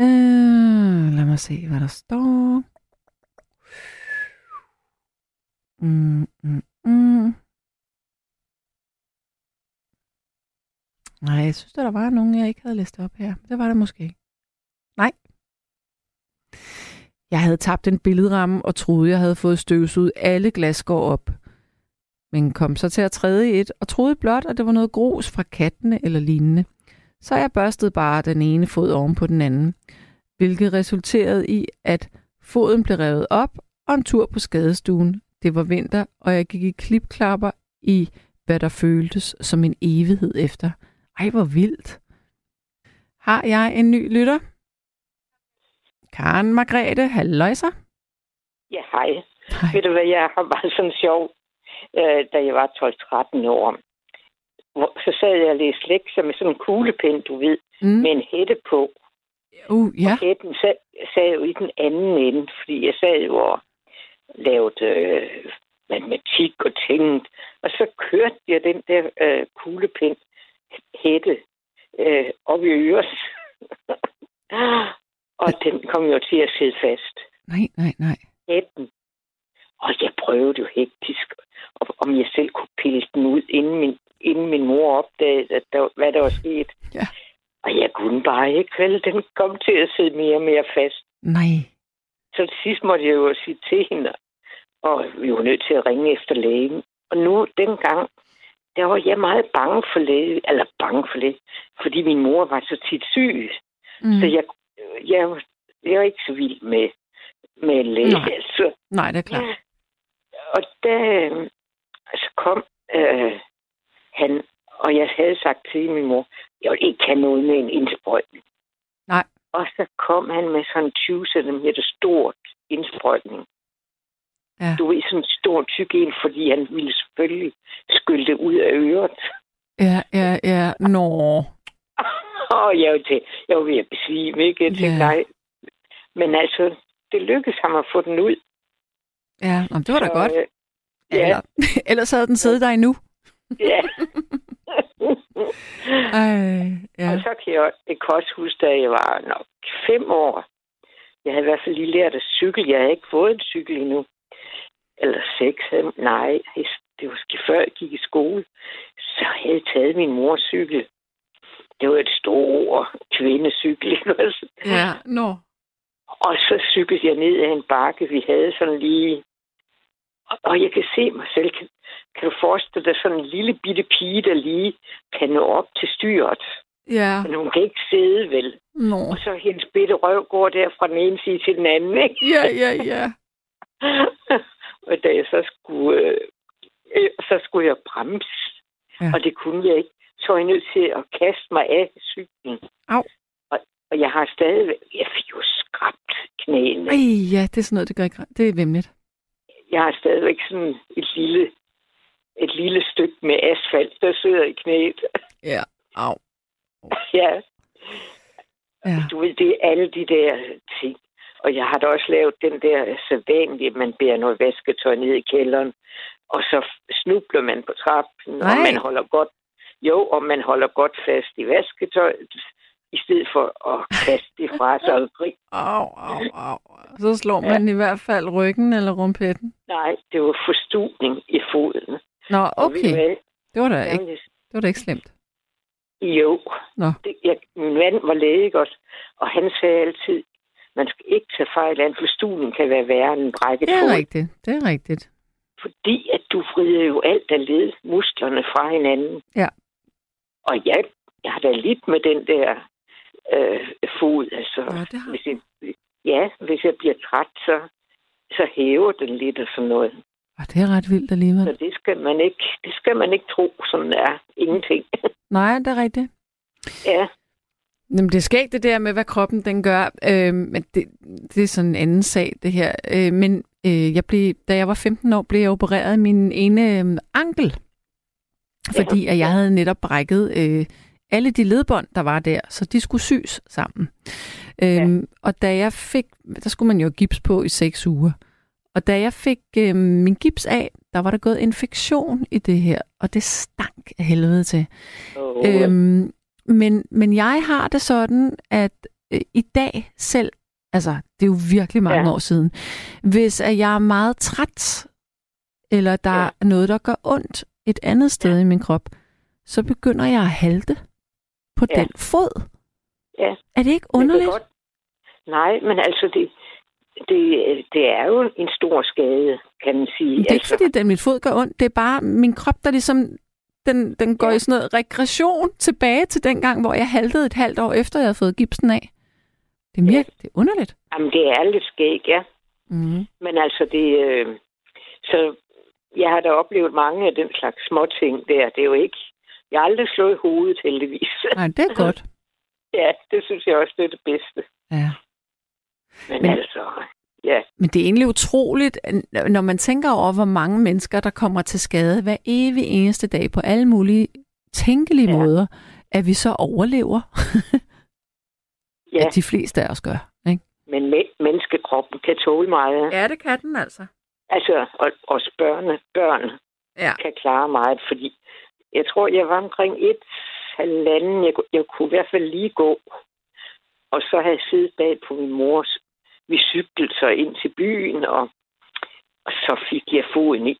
[0.02, 2.64] Øh, lad mig se, hvad der står.
[5.82, 7.36] Mm, mm, mm.
[11.22, 13.36] Nej, jeg synes, der var nogen, jeg ikke havde læst op her.
[13.49, 14.04] Det var der måske.
[14.04, 14.16] ikke.
[14.97, 15.12] Nej.
[17.32, 21.30] Jeg havde tabt en billedramme og troede, jeg havde fået støvsuget alle glasgård op.
[22.32, 24.91] Men kom så til at træde i et og troede blot, at det var noget
[24.91, 26.66] grus fra kattene eller lignende.
[27.22, 29.76] Så jeg børstede bare den ene fod oven på den anden,
[30.38, 32.09] hvilket resulterede i, at
[32.41, 33.53] foden blev revet op
[33.88, 35.22] og en tur på skadestuen.
[35.43, 37.51] Det var vinter, og jeg gik i klipklapper
[37.82, 38.09] i,
[38.45, 40.69] hvad der føltes som en evighed efter.
[41.19, 41.99] Ej, hvor vildt.
[43.19, 44.39] Har jeg en ny lytter?
[46.13, 47.72] Karen Margrethe, halløjser.
[48.72, 49.09] Ja, hej.
[49.61, 49.69] hej.
[49.74, 51.22] Ved du hvad, jeg har bare sådan sjov,
[51.99, 53.78] øh, da jeg var 12-13 år.
[54.74, 57.88] Hvor, så sad jeg og læste lektier med sådan en kuglepen, du ved, mm.
[57.88, 58.91] med en hætte på.
[59.69, 60.11] Uh, ja.
[60.11, 60.76] Og hætten sad,
[61.13, 63.59] sad jo i den anden ende, fordi jeg sad jo og
[64.36, 65.45] lavede øh,
[65.89, 67.30] matematik og tænkte.
[67.63, 70.15] Og så kørte jeg den der øh, kuglepen
[71.03, 71.38] hætte
[71.99, 73.05] øh, op i øret.
[75.45, 77.15] og den kom jo til at sidde fast.
[77.47, 78.17] Nej, nej, nej.
[78.49, 78.89] Hætten.
[79.80, 81.28] Og jeg prøvede jo hektisk,
[81.97, 85.89] om jeg selv kunne pille den ud, inden min, inden min mor opdagede, at der,
[85.95, 86.72] hvad der var sket.
[86.93, 87.05] Ja.
[87.63, 89.03] Og jeg kunne bare ikke, vel?
[89.03, 91.03] Den kom til at sidde mere og mere fast.
[91.22, 91.53] Nej.
[92.36, 94.13] Så til sidst måtte jeg jo sige til hende,
[94.84, 96.84] og vi var nødt til at ringe efter lægen.
[97.11, 98.09] Og nu, dengang,
[98.76, 101.39] der var jeg meget bange for læge, eller bange for læge,
[101.82, 103.51] fordi min mor var så tit syg.
[104.01, 104.19] Mm.
[104.19, 104.43] Så jeg,
[105.05, 105.41] jeg,
[105.84, 106.89] jeg er ikke så vild med,
[107.57, 108.13] med en læge.
[108.13, 108.30] Nej.
[108.32, 108.72] Altså.
[108.91, 109.43] Nej, det er klart.
[110.55, 110.95] Og da
[112.11, 112.63] altså kom
[112.95, 113.39] øh,
[114.14, 114.41] han,
[114.84, 116.28] og jeg havde sagt til min mor,
[116.62, 118.43] jeg vil ikke have noget med en indsprøjtning.
[119.07, 119.24] Nej.
[119.53, 122.36] Og så kom han med sådan en 20 cm stort
[122.70, 123.45] indsprøjtning.
[124.59, 124.76] Ja.
[124.80, 127.51] Du ved, sådan en stor tyk en, fordi han ville selvfølgelig
[127.89, 129.20] skylle det ud af øret.
[129.80, 130.74] Ja, ja, ja.
[130.80, 131.05] Nå.
[132.64, 134.64] Og jeg var, til, jeg var ved at besvime, ikke?
[134.64, 134.97] Jeg tænkte, Ja.
[134.97, 135.24] nej.
[136.16, 136.76] Men altså,
[137.12, 138.36] det lykkedes ham at få den ud.
[139.41, 140.32] Ja, Nå, det var da Så, godt.
[140.38, 140.45] øh,
[141.12, 141.41] Ja, Eller,
[141.91, 142.95] ellers havde den siddet der endnu.
[143.72, 143.82] ja.
[146.14, 146.38] Ej,
[146.99, 147.08] ja.
[147.12, 149.45] Og så kan jeg, jeg kan også huske, da jeg var nok
[149.88, 150.45] fem år.
[151.26, 152.70] Jeg havde i hvert fald lige lært at cykle.
[152.70, 154.06] Jeg havde ikke fået en cykel endnu.
[154.97, 155.64] Eller seks.
[155.97, 156.39] Nej,
[156.99, 158.45] det var måske før jeg gik i skole.
[158.99, 160.88] Så havde jeg taget min mors cykel.
[161.82, 162.88] Det var et stort
[163.18, 163.91] kvindecykel.
[163.97, 164.47] ikke også?
[164.66, 165.28] Ja, nå.
[166.08, 169.24] Og så cyklede jeg ned ad en bakke, vi havde sådan lige...
[170.44, 171.50] Og- jeg kan se mig selv.
[171.58, 171.68] Kan,
[172.16, 174.74] kan du forestille dig sådan en lille bitte pige, der lige
[175.20, 176.44] kan nå op til styret?
[176.92, 178.60] Ja, Men hun kan ikke sidde, vel?
[178.76, 178.96] nå.
[179.12, 182.16] Og så hendes bitte røv går der fra den ene side til den anden, ikke?
[182.34, 183.04] Ja, ja, ja.
[184.88, 186.18] og da jeg så skulle, øh,
[186.96, 188.38] øh, så skulle jeg bremse,
[189.02, 189.12] Ja.
[189.14, 189.90] og det kunne jeg ikke.
[190.20, 192.60] Så var jeg nødt til at kaste mig af cyklen.
[192.88, 193.04] Au.
[193.52, 193.60] Og,
[193.92, 196.12] og jeg har stadig, jeg fik jo skrabt
[196.46, 196.90] knæene.
[196.90, 196.98] Ej,
[197.34, 198.18] ja, det er sådan noget, det gør ikke.
[198.38, 198.92] Det er vemmeligt.
[199.72, 201.51] Jeg har stadigvæk sådan et lille,
[202.41, 205.01] et lille stykke med asfalt, der sidder i knæet.
[205.43, 205.63] Ja,
[205.95, 206.15] au.
[207.19, 207.41] ja,
[208.86, 210.30] Ja, du ved, det er alle de der
[210.82, 210.97] ting.
[211.43, 215.13] Og jeg har da også lavet den der sædvanlige, at man bærer noget vasketøj ned
[215.13, 215.74] i kælderen,
[216.30, 218.51] og så snubler man på trappen, Nej.
[218.51, 219.30] og man holder godt,
[219.82, 222.34] jo, og man holder godt fast i vasketøjet,
[222.94, 225.38] i stedet for at kaste det fra sig og grine.
[225.52, 226.58] au, au, au.
[227.00, 229.54] Så slår man i hvert fald ryggen eller rumpetten.
[229.68, 232.00] Nej, det var forstudning i foden.
[232.30, 233.18] Nå, okay.
[233.54, 234.06] Det var da ikke,
[234.48, 235.14] det var da ikke slemt.
[236.02, 236.39] Jo.
[236.78, 236.86] Nå.
[237.04, 238.78] Det, jeg, min mand var læge også,
[239.18, 240.24] og han sagde altid,
[240.76, 243.76] man skal ikke tage fejl af, en forstudning kan være værre end en brækket Det
[243.76, 243.96] er fod.
[243.98, 244.28] rigtigt.
[244.46, 245.10] Det er rigtigt.
[245.62, 249.22] Fordi at du vrider jo alt af led, musklerne fra hinanden.
[249.36, 249.48] Ja.
[250.44, 250.84] Og jeg,
[251.24, 252.56] jeg har da lidt med den der
[253.36, 253.67] øh,
[253.99, 254.26] fod.
[254.39, 255.38] Altså, Nå, det har hvis jeg,
[256.05, 257.57] ja, hvis jeg bliver træt, så,
[258.32, 259.91] så hæver den lidt og sådan noget.
[260.39, 261.45] Og det er ret vildt alligevel.
[261.45, 264.86] Så det skal man ikke, det skal man ikke tro, sådan er ingenting.
[265.38, 266.11] Nej, det er rigtigt.
[266.86, 267.07] ja,
[267.97, 269.89] Jamen, det skal ikke det der med, hvad kroppen den gør.
[270.03, 270.86] Øh, men det,
[271.36, 272.72] det er sådan en anden sag, det her.
[272.91, 276.80] Øh, men øh, jeg blev, da jeg var 15 år, blev jeg opereret min ene
[276.80, 277.57] øh, ankel.
[278.76, 280.65] Fordi at jeg havde netop brækket øh,
[281.12, 283.89] alle de ledbånd, der var der, så de skulle sys sammen.
[284.64, 286.05] Øhm, og da jeg fik,
[286.43, 288.12] der skulle man jo gips på i seks uger.
[288.76, 292.62] Og da jeg fik øh, min gips af, der var der gået infektion i det
[292.62, 294.66] her, og det stank af helvede til.
[295.16, 296.14] og, Øhm,
[296.45, 300.32] men, men jeg har det sådan, at øh, i dag selv,
[300.74, 302.05] altså det er jo virkelig mange ja.
[302.05, 302.12] Ja.
[302.12, 302.51] år siden,
[303.03, 304.88] hvis at jeg er meget træt,
[305.72, 306.30] eller der ja.
[306.41, 308.39] er noget, der gør ondt et andet sted ja.
[308.39, 308.89] i min krop,
[309.45, 310.78] så begynder jeg at halte
[311.62, 311.76] på ja.
[311.78, 311.82] Ja.
[311.84, 312.34] den fod.
[313.24, 313.32] Ja.
[313.57, 314.32] Er det ikke Men det er underligt?
[314.32, 314.47] godt.
[315.38, 316.24] Nej, men altså, det,
[317.09, 317.20] det,
[317.74, 320.16] det er jo en stor skade, kan man sige.
[320.18, 321.59] Det er ikke altså, fordi, at min fod gør ondt.
[321.59, 322.97] Det er bare min krop, der ligesom...
[323.66, 324.32] Den, den går ja.
[324.32, 324.36] Ja.
[324.36, 327.99] i sådan noget regression tilbage til den gang, hvor jeg haltede et halvt år efter,
[327.99, 328.84] jeg havde fået gipsen af.
[329.72, 329.97] Det er, Ja.
[329.97, 330.76] virkelig, det er underligt.
[330.93, 332.22] Jamen, det er lidt skæg, ja.
[332.70, 333.01] Mm.
[333.26, 333.86] Men altså, det...
[334.05, 334.28] Øh,
[335.03, 335.36] så
[335.97, 338.49] jeg har da oplevet mange af den slags små ting der.
[338.55, 338.97] Det er jo ikke...
[339.52, 341.10] Jeg har aldrig slået hovedet, heldigvis.
[341.36, 342.04] Nej, det er godt.
[342.80, 344.41] ja, det synes jeg også, det er det bedste.
[344.72, 344.89] Ja.
[346.10, 346.72] Men, Men- altså...
[347.24, 348.80] Ja, Men det er egentlig utroligt,
[349.30, 353.32] når man tænker over, hvor mange mennesker, der kommer til skade hver evig eneste dag
[353.32, 354.08] på alle mulige
[354.54, 355.10] tænkelige.
[355.12, 355.18] Ja.
[355.18, 355.45] måder,
[355.91, 356.99] at vi så overlever,
[358.93, 359.06] ja.
[359.08, 360.10] at de fleste af os gør.
[360.32, 360.43] Ikke?
[360.68, 362.91] men men- menneskekroppen kan tåle meget.
[362.93, 363.86] Ja, det kan den altså.
[364.30, 366.30] Altså, og, også børne, børn
[366.78, 366.93] Ja.
[367.02, 368.10] kan klare meget, fordi
[368.74, 369.97] jeg tror, jeg var omkring et
[370.57, 371.26] halvanden.
[371.26, 372.80] Jeg, jeg kunne i hvert fald lige gå.
[373.91, 375.78] Og så havde jeg siddet bag på min mors.
[376.28, 378.30] Vi cyklede så ind til byen, og,
[379.26, 380.59] og så fik jeg foden i,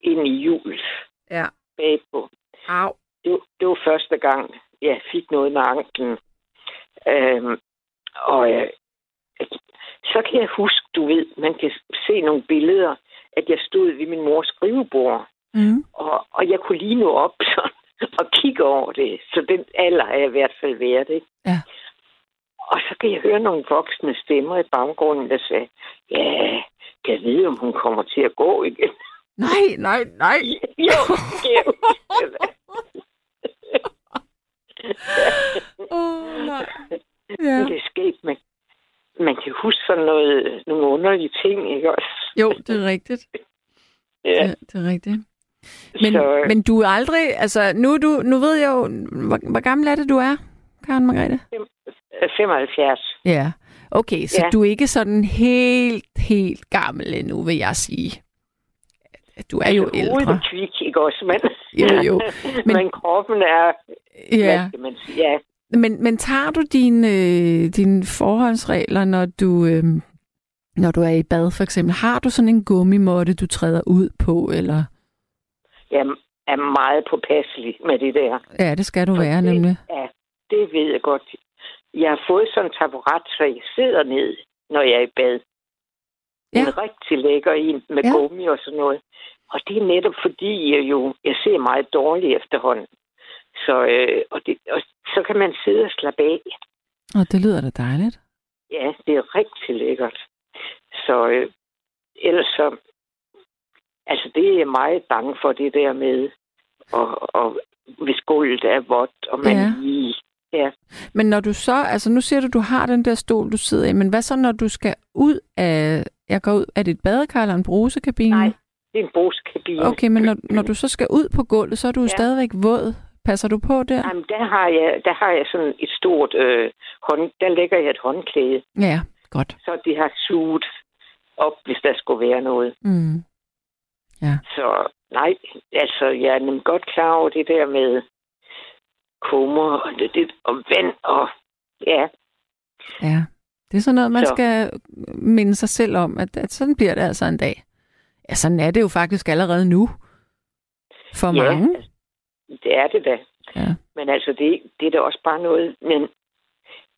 [0.00, 0.84] ind i hjulet
[1.30, 1.44] Ja.
[1.76, 2.28] bagpå.
[2.68, 2.92] Au.
[3.24, 6.18] Det, det var første gang, jeg fik noget med anklen.
[7.08, 7.60] Øhm,
[8.14, 8.70] og øh,
[10.04, 11.70] så kan jeg huske, du ved, man kan
[12.06, 12.94] se nogle billeder,
[13.32, 15.26] at jeg stod ved min mors skrivebord,
[15.58, 15.84] Mm.
[15.92, 17.62] og, og jeg kunne lige nå op så,
[18.20, 19.20] og kigge over det.
[19.32, 21.26] Så den alder er jeg i hvert fald været, ikke?
[21.46, 21.58] Ja.
[22.72, 25.68] Og så kan jeg høre nogle voksne stemmer i baggrunden, der sagde,
[26.10, 26.62] ja,
[27.04, 28.92] kan jeg vide, om hun kommer til at gå igen?
[29.36, 30.38] Nej, nej, nej.
[30.88, 31.00] jo,
[31.54, 31.72] jo.
[35.90, 36.66] Oh, nej.
[37.42, 37.58] Ja.
[37.68, 38.36] Det er sket, men
[39.20, 42.32] man kan huske sådan noget, nogle underlige ting, ikke også?
[42.40, 43.28] Jo, det er rigtigt.
[44.24, 44.44] Ja.
[44.44, 45.16] Ja, det er rigtigt.
[46.02, 48.88] Men, så, men du er aldrig, altså nu, du, nu ved jeg jo,
[49.26, 50.36] hvor, hvor gammel er det, du er,
[50.86, 51.38] Karen Margrethe?
[52.36, 53.00] 75.
[53.24, 53.52] Ja,
[53.90, 54.48] okay, så Ja.
[54.52, 58.22] du er ikke sådan helt, helt gammel endnu, vil jeg sige.
[59.50, 60.40] Du er jo Altså, ældre.
[60.50, 61.24] Kvik, ikke også?
[61.26, 61.50] Men,
[61.82, 62.20] Jo, jo.
[62.44, 63.72] men, Men- men kroppen er,
[64.32, 65.38] Ja, hvad skal man sige, ja.
[65.78, 69.84] men, men tager du dine, øh, dine forholdsregler, når du, øh,
[70.76, 71.94] når du er i bad for eksempel?
[71.94, 74.84] Har du sådan en gummimåtte, du træder ud på, eller?
[75.96, 76.06] Jeg
[76.52, 78.38] er meget påpasselig med det der.
[78.58, 79.74] Ja, det skal du Og være det- nemlig.
[79.90, 80.06] Ja,
[80.50, 81.22] det ved jeg godt.
[81.94, 84.36] Jeg har fået sådan en taburet, så jeg sidder ned,
[84.70, 85.40] når jeg er i bad.
[86.54, 86.60] Ja.
[86.60, 88.10] En rigtig lækker en med Ja.
[88.12, 89.00] gummi og sådan noget.
[89.52, 92.86] Og det er netop fordi, jeg jo jeg ser meget dårligt efterhånden.
[93.66, 94.80] Så, øh, og, det, og
[95.14, 96.40] så kan man sidde og slappe af.
[97.18, 98.16] Og det lyder da dejligt.
[98.70, 100.18] Ja, det er rigtig lækkert.
[101.06, 101.50] Så øh,
[102.16, 102.76] ellers så...
[104.06, 106.28] Altså, det er jeg meget bange for, det der med,
[106.92, 107.58] og, og
[108.04, 109.72] hvis gulvet er vådt, og man Ja.
[109.80, 110.14] lige...
[110.52, 110.70] Ja,
[111.14, 113.88] Men når du så, altså nu siger du, du har den der stol, du sidder
[113.88, 117.00] i, men hvad så, når du skal ud af, jeg går ud, er det et
[117.04, 118.30] badekar eller en brusekabine?
[118.30, 118.50] Nej,
[118.92, 119.86] det er en brugskabine.
[119.86, 122.16] Okay, men når, når du så skal ud på gulvet, så er du jo Ja.
[122.18, 122.94] stadigvæk våd.
[123.24, 124.02] Passer du på der?
[124.08, 126.70] Jamen, der har jeg, der har jeg sådan et stort øh,
[127.02, 127.30] hånd...
[127.40, 129.00] Der lægger jeg et håndklæde, Ja,
[129.30, 129.56] godt.
[129.64, 130.64] så de har suget
[131.36, 132.74] op, hvis der skulle være noget.
[132.82, 133.14] Mm.
[134.56, 134.66] Så
[135.10, 135.34] nej,
[135.72, 138.02] altså, jeg er nemlig godt klar over det der med
[139.20, 141.28] kummer og, det, det, og vand og...
[141.86, 142.08] Ja,
[143.02, 143.18] Ja,
[143.70, 144.34] det er sådan noget, man Så.
[144.34, 144.70] skal
[145.34, 147.62] minde sig selv om, at, at sådan bliver det altså en dag.
[148.28, 149.88] Ja, sådan er det jo faktisk allerede nu.
[151.14, 151.76] For ja mange.
[151.76, 151.90] altså,
[152.62, 153.18] det er det da.
[153.56, 153.74] Ja.
[153.96, 155.76] Men altså, det, det er da også bare noget...
[155.80, 156.08] Men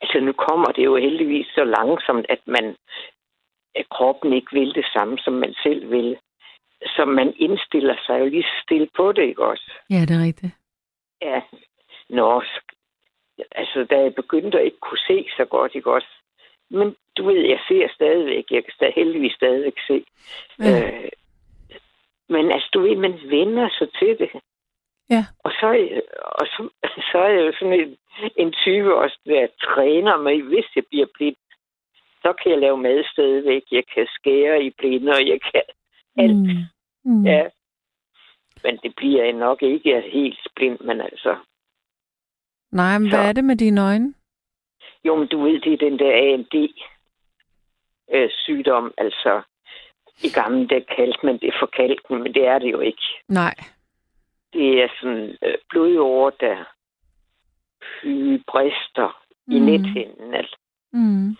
[0.00, 2.76] altså, nu kommer det jo heldigvis så langsomt, at man
[3.74, 6.16] at kroppen ikke vil det samme, som man selv vil.
[6.86, 9.72] Så man indstiller sig jo lige stille på det, ikke også?
[9.90, 10.52] ja, det er rigtigt.
[11.22, 11.40] Ja,
[12.08, 12.42] nå,
[13.50, 16.08] altså da jeg begyndte at ikke kunne se så godt, ikke også?
[16.70, 20.04] Men du ved, jeg ser stadigvæk, jeg kan stadig, heldigvis stadigvæk se.
[20.58, 21.04] Ja.
[21.04, 21.08] Øh,
[22.28, 24.30] men altså, du ved, man vender sig til det.
[25.10, 25.24] Ja.
[25.44, 25.68] Og så,
[26.22, 26.68] og så,
[27.12, 27.96] så er jeg jo sådan en,
[28.36, 31.36] en type også, der træner mig, hvis jeg bliver blind.
[32.22, 35.62] Så kan jeg lave mad stadigvæk, jeg kan skære i blinde, og jeg kan
[36.18, 36.36] alt.
[36.36, 36.64] Mm.
[37.04, 37.26] Mm.
[37.26, 37.48] Ja.
[38.64, 41.36] Men det bliver nok ikke helt blind, men altså...
[42.72, 43.16] Nej, men Så.
[43.16, 44.14] hvad er det med dine øjne?
[45.04, 46.34] Jo, men du ved, det er den der
[48.08, 49.42] AMD-sygdom, altså
[50.24, 53.02] i gamle dage kaldte man det for kalken, men det er det jo ikke.
[53.28, 53.54] Nej.
[54.52, 56.64] Det er sådan øh, blodår, der
[58.52, 59.56] brister mm.
[59.56, 60.34] i nethinden.
[60.34, 60.56] Altså.
[60.92, 61.36] Mm.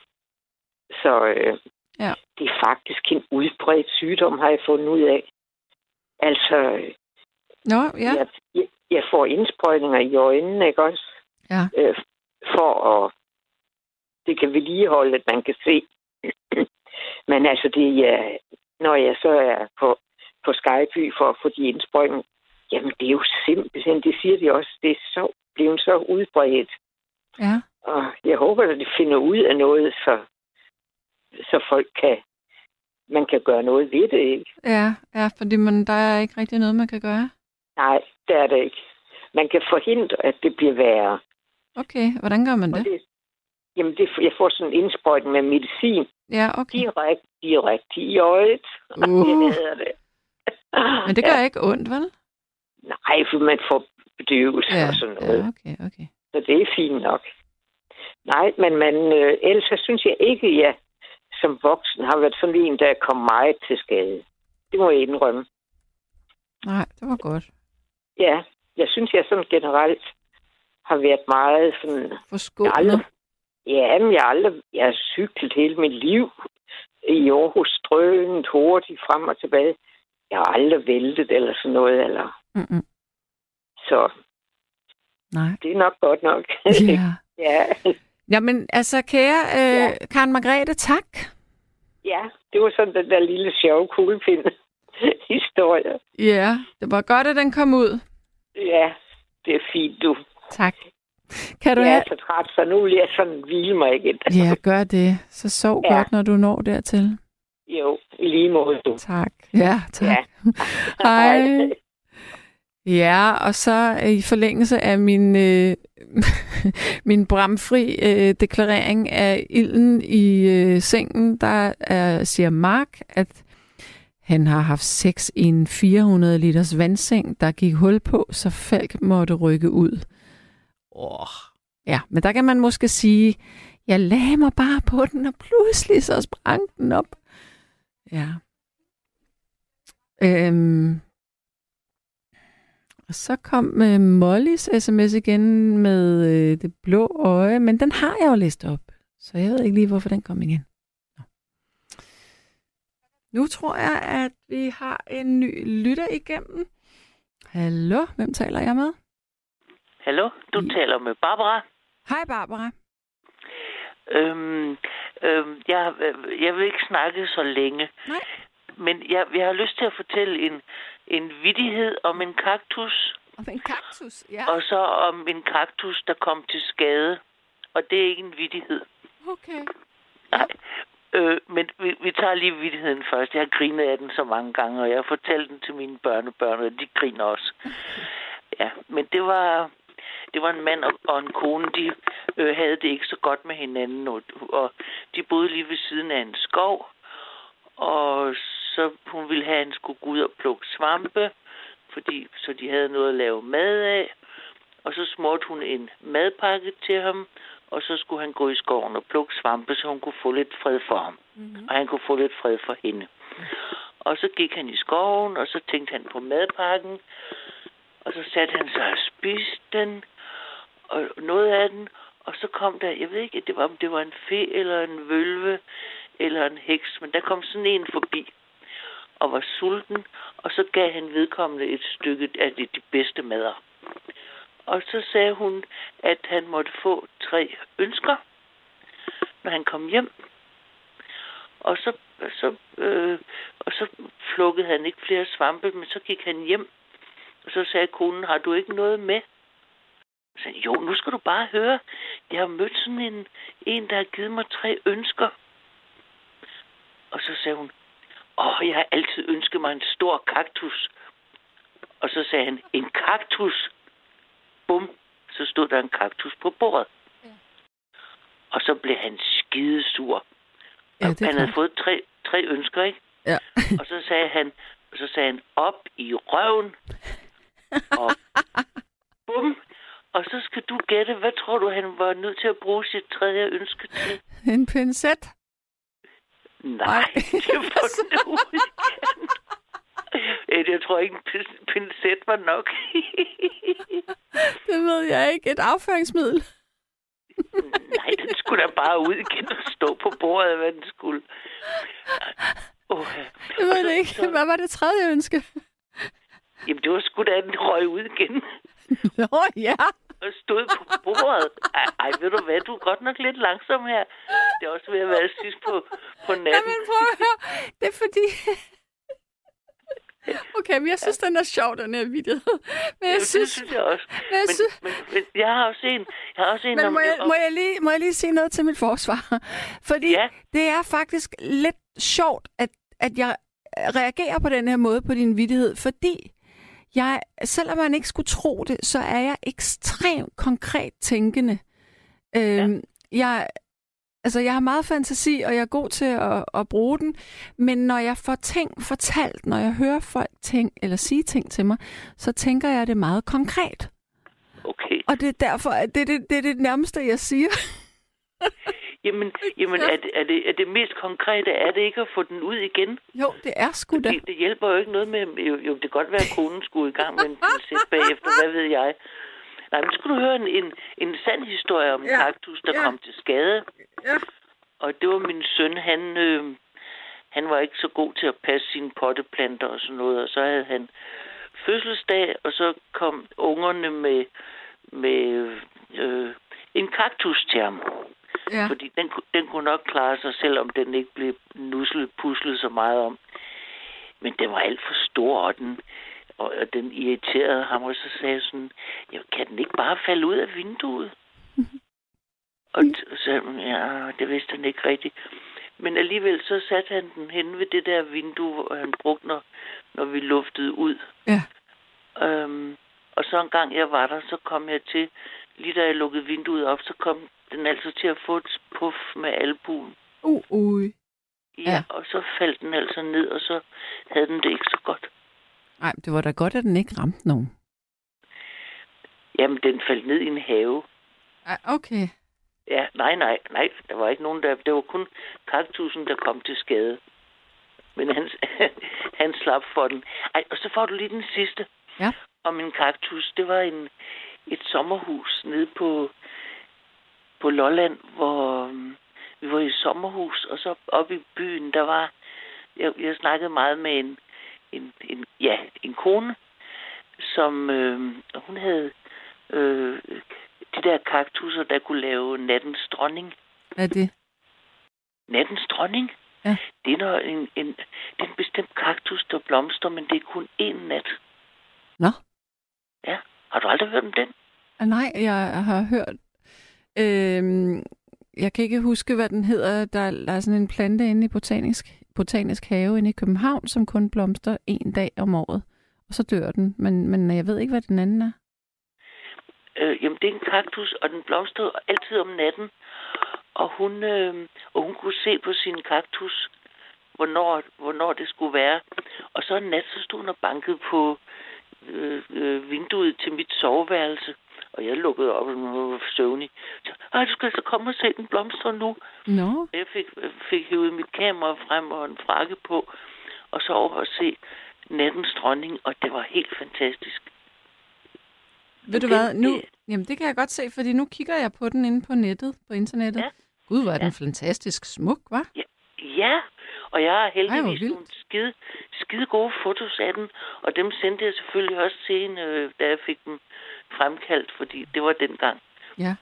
[0.90, 1.58] Så øh,
[1.98, 2.14] Ja.
[2.38, 5.30] det er faktisk en udbredt sygdom, har jeg fundet ud af.
[6.20, 6.56] Altså,
[7.64, 8.12] Nå, ja.
[8.18, 11.04] jeg, jeg, jeg får indsprøjtninger i øjnene, ikke også?
[11.50, 11.62] Ja.
[11.76, 11.96] Øh,
[12.54, 13.12] for at
[14.26, 15.82] det kan vedligeholde, at man kan se.
[17.30, 18.38] Men altså, det er,
[18.80, 19.98] når jeg så er på,
[20.44, 22.26] på Skyby for at få de indsprøjtninger,
[22.72, 26.70] jamen det er jo simpelthen, det siger de også, det er så, blevet så udbredt.
[27.38, 27.54] Ja.
[27.82, 30.18] Og jeg håber, at de finder ud af noget, så,
[31.32, 32.16] så folk kan,
[33.08, 34.44] man kan gøre noget ved det, ikke?
[34.64, 37.30] Ja, ja, fordi man, der er ikke rigtig noget, man kan gøre.
[37.76, 38.76] Nej, det er det ikke.
[39.34, 41.18] Man kan forhindre, at det bliver værre.
[41.76, 42.86] Okay, hvordan gør man Og det?
[42.86, 43.00] det,
[43.76, 46.78] jamen, det, jeg får sådan en indsprøjtning med medicin Ja, okay.
[46.78, 48.66] direkte, direkte i øjet.
[49.08, 49.28] Uh.
[49.28, 49.92] Det hedder det.
[51.06, 52.10] Men det gør ikke ondt, vel?
[52.82, 53.84] Nej, for man får
[54.18, 55.38] bedøvelse Ja, og sådan noget.
[55.42, 56.06] ja okay, okay.
[56.32, 57.22] Så det er fint nok.
[58.24, 60.74] Nej, men man, øh, ellers så synes jeg ikke, jeg
[61.40, 64.24] som voksen har været sådan en, der kom meget til skade.
[64.70, 65.46] Det må jeg indrømme.
[66.66, 67.44] Nej, det var godt.
[68.18, 68.42] Ja,
[68.76, 70.04] jeg synes, jeg sådan generelt
[70.84, 72.12] har været meget sådan...
[72.30, 72.72] Forskålet.
[72.76, 73.04] aldrig,
[73.66, 74.62] ja, men jeg har aldrig...
[74.72, 76.30] Jeg har cyklet hele mit liv
[77.08, 79.74] i Aarhus strønet hurtigt frem og tilbage.
[80.30, 82.40] Jeg har aldrig væltet eller sådan noget, eller...
[82.54, 82.84] Mm-mm.
[83.76, 84.08] Så
[85.32, 85.50] Nej.
[85.62, 86.44] det er nok godt nok.
[86.64, 87.12] Ja.
[87.44, 87.92] ja.
[88.30, 90.06] Jamen, altså, kære øh, Ja.
[90.10, 91.04] Karen Margrethe, tak.
[92.04, 92.22] ja,
[92.52, 94.44] det var sådan den der lille sjove kuglepind
[95.34, 95.92] historie.
[96.18, 98.00] Ja, det var godt, at den kom ud.
[98.56, 98.92] Ja,
[99.44, 100.16] det er fint, du.
[100.50, 100.74] Tak.
[101.62, 102.00] Kan du Jeg have...
[102.00, 104.18] er så træt, så nu vil jeg sådan hvile mig igen.
[104.42, 105.18] Ja, gør det.
[105.30, 105.94] Så sov Ja.
[105.96, 107.18] godt, når du når dertil.
[107.68, 108.96] Jo, lige måde du.
[108.98, 109.32] Tak.
[109.54, 110.08] Ja, tak.
[110.08, 110.16] Ja.
[111.04, 111.70] Hej.
[112.88, 115.76] Ja, og så øh, i forlængelse af min, øh,
[117.04, 123.44] min bramfri øh, deklarering af ilden i øh, sengen, der er, siger Mark, at
[124.22, 129.02] han har haft sex i en 400 liters vandseng, der gik hul på, så Falk
[129.02, 130.04] måtte rykke ud.
[130.90, 131.26] Oh.
[131.86, 133.34] Ja, men der kan man måske sige,
[133.86, 137.16] jeg lagde mig bare på den, og pludselig så sprang den op.
[138.12, 138.28] Ja.
[140.22, 141.00] Øhm.
[143.08, 146.02] Og så kom øh, Mollys sms igen med
[146.32, 148.80] øh, det blå øje, men den har jeg jo læst op.
[149.18, 150.64] Så jeg ved ikke lige, hvorfor den kom igen.
[151.18, 151.22] Nå.
[153.32, 155.50] Nu tror jeg, at vi har en ny
[155.84, 156.66] lytter igennem.
[157.46, 158.92] Hallo, hvem taler jeg med?
[160.00, 160.74] Hallo, du Ja.
[160.74, 161.60] taler med Barbara.
[162.08, 162.70] Hej Barbara.
[164.10, 164.70] Øhm,
[165.22, 167.88] øhm, jeg, øh, jeg vil ikke snakke så længe.
[168.08, 168.20] Nej.
[168.76, 170.60] Men jeg, jeg har lyst til at fortælle en,
[171.10, 174.44] en vidighed om en kaktus, Og en kaktus, ja.
[174.50, 177.18] og så om en kaktus, der kom til skade.
[177.74, 178.80] Og det er ikke en vidighed.
[179.28, 179.64] Okay.
[180.30, 180.48] Nej.
[181.12, 183.34] Øh, men vi, vi tager lige vidigheden først.
[183.34, 185.98] Jeg har grinet af den så mange gange, og jeg har fortalt den til mine
[185.98, 187.52] børnebørn, og de griner også.
[188.60, 189.70] Ja, men det var,
[190.34, 191.92] det var en mand og, og en kone, de
[192.36, 194.72] øh, havde det ikke så godt med hinanden, og, og
[195.14, 196.90] de boede lige ved siden af en skov,
[197.76, 198.34] og
[198.78, 201.30] så hun ville have, at han skulle gå ud og plukke svampe,
[201.92, 204.14] fordi, så de havde noget at lave mad af.
[204.84, 207.28] Og så smurte hun en madpakke til ham,
[207.70, 210.54] og så skulle han gå i skoven og plukke svampe, så hun kunne få lidt
[210.62, 211.18] fred for ham.
[211.34, 211.68] Mm-hmm.
[211.68, 213.06] Og han kunne få lidt fred for hende.
[214.00, 217.00] Og så gik han i skoven, og så tænkte han på madpakken,
[218.00, 220.04] og så satte han sig og spiste den,
[220.88, 221.88] og noget af den,
[222.20, 224.80] og så kom der, jeg ved ikke, det var, om det var en fe eller
[224.82, 225.58] en vølve
[226.18, 228.32] eller en heks, men der kom sådan en forbi
[229.18, 230.06] og var sulten,
[230.36, 233.62] og så gav han vedkommende et stykke af det, de bedste mader.
[234.66, 235.64] Og så sagde hun,
[235.98, 238.16] at han måtte få tre ønsker,
[239.42, 240.12] når han kom hjem.
[241.60, 241.92] Og så,
[242.40, 243.18] så, øh,
[243.58, 243.86] og så
[244.34, 246.70] plukkede han ikke flere svampe, men så gik han hjem.
[247.44, 249.20] Og så sagde konen, har du ikke noget med?
[250.36, 251.78] Så sagde, jo, nu skal du bare høre.
[252.30, 253.26] Jeg har mødt sådan en,
[253.66, 255.28] en, der har givet mig tre ønsker.
[257.10, 257.70] Og så sagde hun,
[258.44, 260.88] åh, jeg har altid ønsket mig en stor kaktus.
[262.00, 263.70] Og så sagde han, en kaktus?
[264.66, 264.90] Bum,
[265.30, 266.86] så stod der en kaktus på bordet.
[267.24, 267.30] Ja.
[268.50, 270.24] Og så blev han skidesur.
[271.00, 273.00] Ja, han havde fået tre, tre ønsker, ikke?
[273.26, 273.38] Ja.
[273.80, 274.52] og så sagde han,
[274.94, 276.74] så sagde han op i røven.
[278.00, 278.10] Og
[279.26, 279.56] bum.
[280.12, 283.04] Og så skal du gætte, hvad tror du, han var nødt til at bruge sit
[283.18, 284.20] tredje ønske til?
[284.52, 285.37] En pincet.
[286.64, 289.28] Nej, det var den ud igen.
[290.52, 292.66] Øh, Jeg tror ikke, en pin- pincet var nok.
[294.66, 295.50] Det ved jeg ikke.
[295.50, 296.44] Et afføringsmiddel.
[297.98, 301.22] Nej, den skulle da bare ud igen og stå på bordet, hvad den skulle.
[302.88, 303.06] Oh,
[303.58, 304.26] Jeg ved det ikke.
[304.30, 305.42] Hvad var det tredje ønske?
[306.68, 308.42] Jamen, det var sgu da, den røg ud igen
[309.18, 309.74] Nå ja.
[310.24, 311.48] Og stod på bordet.
[311.80, 314.02] Ej, ej, ved du hvad, du er godt nok lidt langsom her.
[314.58, 315.74] Det er også ved at være sidst på,
[316.26, 316.54] på natten.
[316.54, 317.36] Jamen prøv at høre.
[317.80, 318.24] Det er fordi...
[320.58, 322.34] Okay, men jeg synes, den er sjov, den her video.
[322.34, 322.40] Men
[323.02, 323.50] jeg Jamen, synes...
[323.50, 324.04] det synes jeg også.
[324.10, 326.00] Men, jeg Men, synes, men, men jeg har også en,
[326.36, 328.14] jeg har også en men om, må, jeg, om må, jeg lige, må jeg lige
[328.14, 329.20] sige noget til mit forsvar?
[329.90, 330.28] Fordi Ja.
[330.52, 332.68] det er faktisk lidt sjovt, at,
[333.00, 333.36] at jeg
[333.76, 336.32] reagerer på den her måde på din vidighed, fordi
[336.94, 341.58] jeg, selvom man ikke skulle tro det, så er jeg ekstremt konkret tænkende.
[342.36, 342.82] Øhm,
[343.12, 343.48] jeg,
[344.24, 347.14] altså, jeg har meget fantasi, og jeg er god til at, at bruge den,
[347.56, 351.66] men når jeg får ting fortalt, når jeg hører folk ting, eller sige ting til
[351.66, 351.76] mig,
[352.16, 353.90] så tænker jeg det meget konkret.
[354.64, 355.00] Okay.
[355.08, 357.48] Og det er derfor, at det er det, det, er det nærmeste, jeg siger.
[359.08, 362.22] Jamen, jamen er, det, er, det, er det mest konkrete, er det ikke at få
[362.22, 362.98] den ud igen?
[363.14, 364.08] Jo, det er sgu da.
[364.08, 366.62] Det, det hjælper jo ikke noget med, jo, jo det kan godt være, at konen
[366.62, 368.94] skulle i gang med en pincet bagefter, hvad ved jeg.
[369.72, 372.16] Nej, men skulle du høre en, en, en sand historie om en Ja.
[372.24, 372.82] kaktus, der Ja.
[372.84, 373.64] kom til skade.
[374.04, 374.16] Ja.
[374.78, 376.44] Og det var min søn, han, øh,
[377.28, 380.40] han var ikke så god til at passe sine potteplanter og sådan noget, og så
[380.42, 380.88] havde han
[381.66, 384.24] fødselsdag, og så kom ungerne med,
[384.92, 385.50] med
[385.94, 386.30] øh,
[386.74, 387.82] en kaktus til ham.
[388.52, 388.66] Ja.
[388.66, 392.98] Fordi den, den kunne nok klare sig, selvom den ikke blev nuslet, puslet så meget
[393.00, 393.18] om.
[394.20, 395.80] Men den var alt for stor, og den,
[396.38, 398.70] og, og den irriterede ham, og så sagde jeg sådan,
[399.12, 401.10] ja, kan den ikke bare falde ud af vinduet?
[402.74, 405.14] og så sagde han, ja, det vidste han ikke rigtigt.
[405.78, 409.42] Men alligevel så satte han den hen ved det der vindue, hvor han brugte, når,
[409.94, 410.98] når vi luftede ud.
[411.26, 411.42] Ja.
[412.26, 412.76] Øhm,
[413.12, 415.08] og så en gang jeg var der, så kom jeg til,
[415.56, 418.96] lige da jeg lukkede vinduet op, så kom den altså til at få et puff
[419.16, 419.96] med albuen.
[420.22, 420.84] Uh, uh.
[420.84, 420.92] Ja,
[421.70, 421.82] Ja.
[421.88, 423.60] og så faldt den altså ned, og så
[424.10, 425.06] havde den det ikke så godt.
[425.80, 427.52] Nej, det var da godt, at den ikke ramte nogen.
[429.38, 430.82] Jamen, den faldt ned i en have.
[431.46, 432.08] Ej, okay.
[432.70, 433.68] Ja, nej, nej, nej.
[433.88, 434.54] Der var ikke nogen, der...
[434.54, 435.06] Det var kun
[435.50, 436.98] kaktusen, der kom til skade.
[437.96, 438.30] Men han,
[439.20, 440.04] han slap for den.
[440.34, 441.66] Ej, og så får du lige den sidste.
[442.00, 442.12] Ja.
[442.44, 443.32] Om en kaktus.
[443.36, 443.88] Det var en,
[444.46, 446.10] et sommerhus nede på,
[447.40, 448.96] på Lolland, hvor øhm,
[449.40, 450.44] vi var i sommerhus.
[450.44, 452.12] Og så oppe i byen, der var...
[452.76, 454.18] Jeg, jeg snakkede meget med en,
[454.72, 456.34] en, en, ja, en kone,
[457.20, 458.14] som øh,
[458.46, 458.90] hun havde
[459.50, 459.98] øh,
[460.74, 463.34] de der kaktusser, der kunne lave nattens dronning.
[463.74, 464.10] Hvad er det?
[465.28, 466.10] Nattens dronning?
[466.44, 466.56] Ja.
[466.84, 470.32] Det er, når en, en, det er en bestemt kaktus, der blomster, men det er
[470.32, 471.08] kun én nat.
[471.98, 472.08] Nå.
[473.06, 473.18] Ja.
[473.48, 474.32] Har du aldrig hørt om den?
[474.78, 476.16] Ah, nej, jeg har hørt...
[477.02, 477.82] Øhm,
[478.36, 479.84] jeg kan ikke huske, hvad den hedder.
[479.84, 481.86] Der, der er sådan en plante inde i botanisk,
[482.16, 485.62] botanisk have inde i København, som kun blomster en dag om året.
[486.08, 486.74] Og så dør den.
[486.78, 488.32] Men, men jeg ved ikke, hvad den anden er.
[489.80, 492.70] Øh, jamen, det er en kaktus, og den blomster altid om natten.
[493.54, 496.48] Og hun, øh, og hun kunne se på sin kaktus,
[497.14, 498.80] hvornår, hvornår det skulle være.
[499.32, 501.18] Og så en nat, så stod hun og bankede på
[501.88, 504.34] øh, øh, vinduet til mit soveværelse.
[504.72, 506.50] Og jeg lukkede op, og hun var søvnig.
[506.84, 508.96] Så, Ej, du skal altså komme og se den blomster nu.
[509.26, 510.06] Nå, Jeg fik,
[510.50, 512.92] fik hævet mit kamera frem og en frakke på,
[513.50, 514.36] og så over at se
[514.90, 517.22] nattens dronning, og det var helt fantastisk.
[518.92, 519.34] ved du Den- hvad?
[519.34, 522.06] Nu, det- jamen, det kan jeg godt se, fordi nu kigger jeg på den inde
[522.06, 523.20] på nettet, på internettet.
[523.20, 523.28] Ja.
[523.68, 524.24] Gud, hvor er den Ja.
[524.24, 525.46] fantastisk smuk, var?
[525.98, 526.40] Ja,
[526.90, 527.92] og jeg har Ej, heldigvis vildt.
[527.94, 528.52] nogle skide,
[528.92, 530.28] skide gode fotos af den,
[530.62, 533.40] og dem sendte jeg selvfølgelig også til hende, øh, da jeg fik dem
[533.96, 535.60] fremkaldt, fordi det var dengang.
[535.98, 536.14] Ja.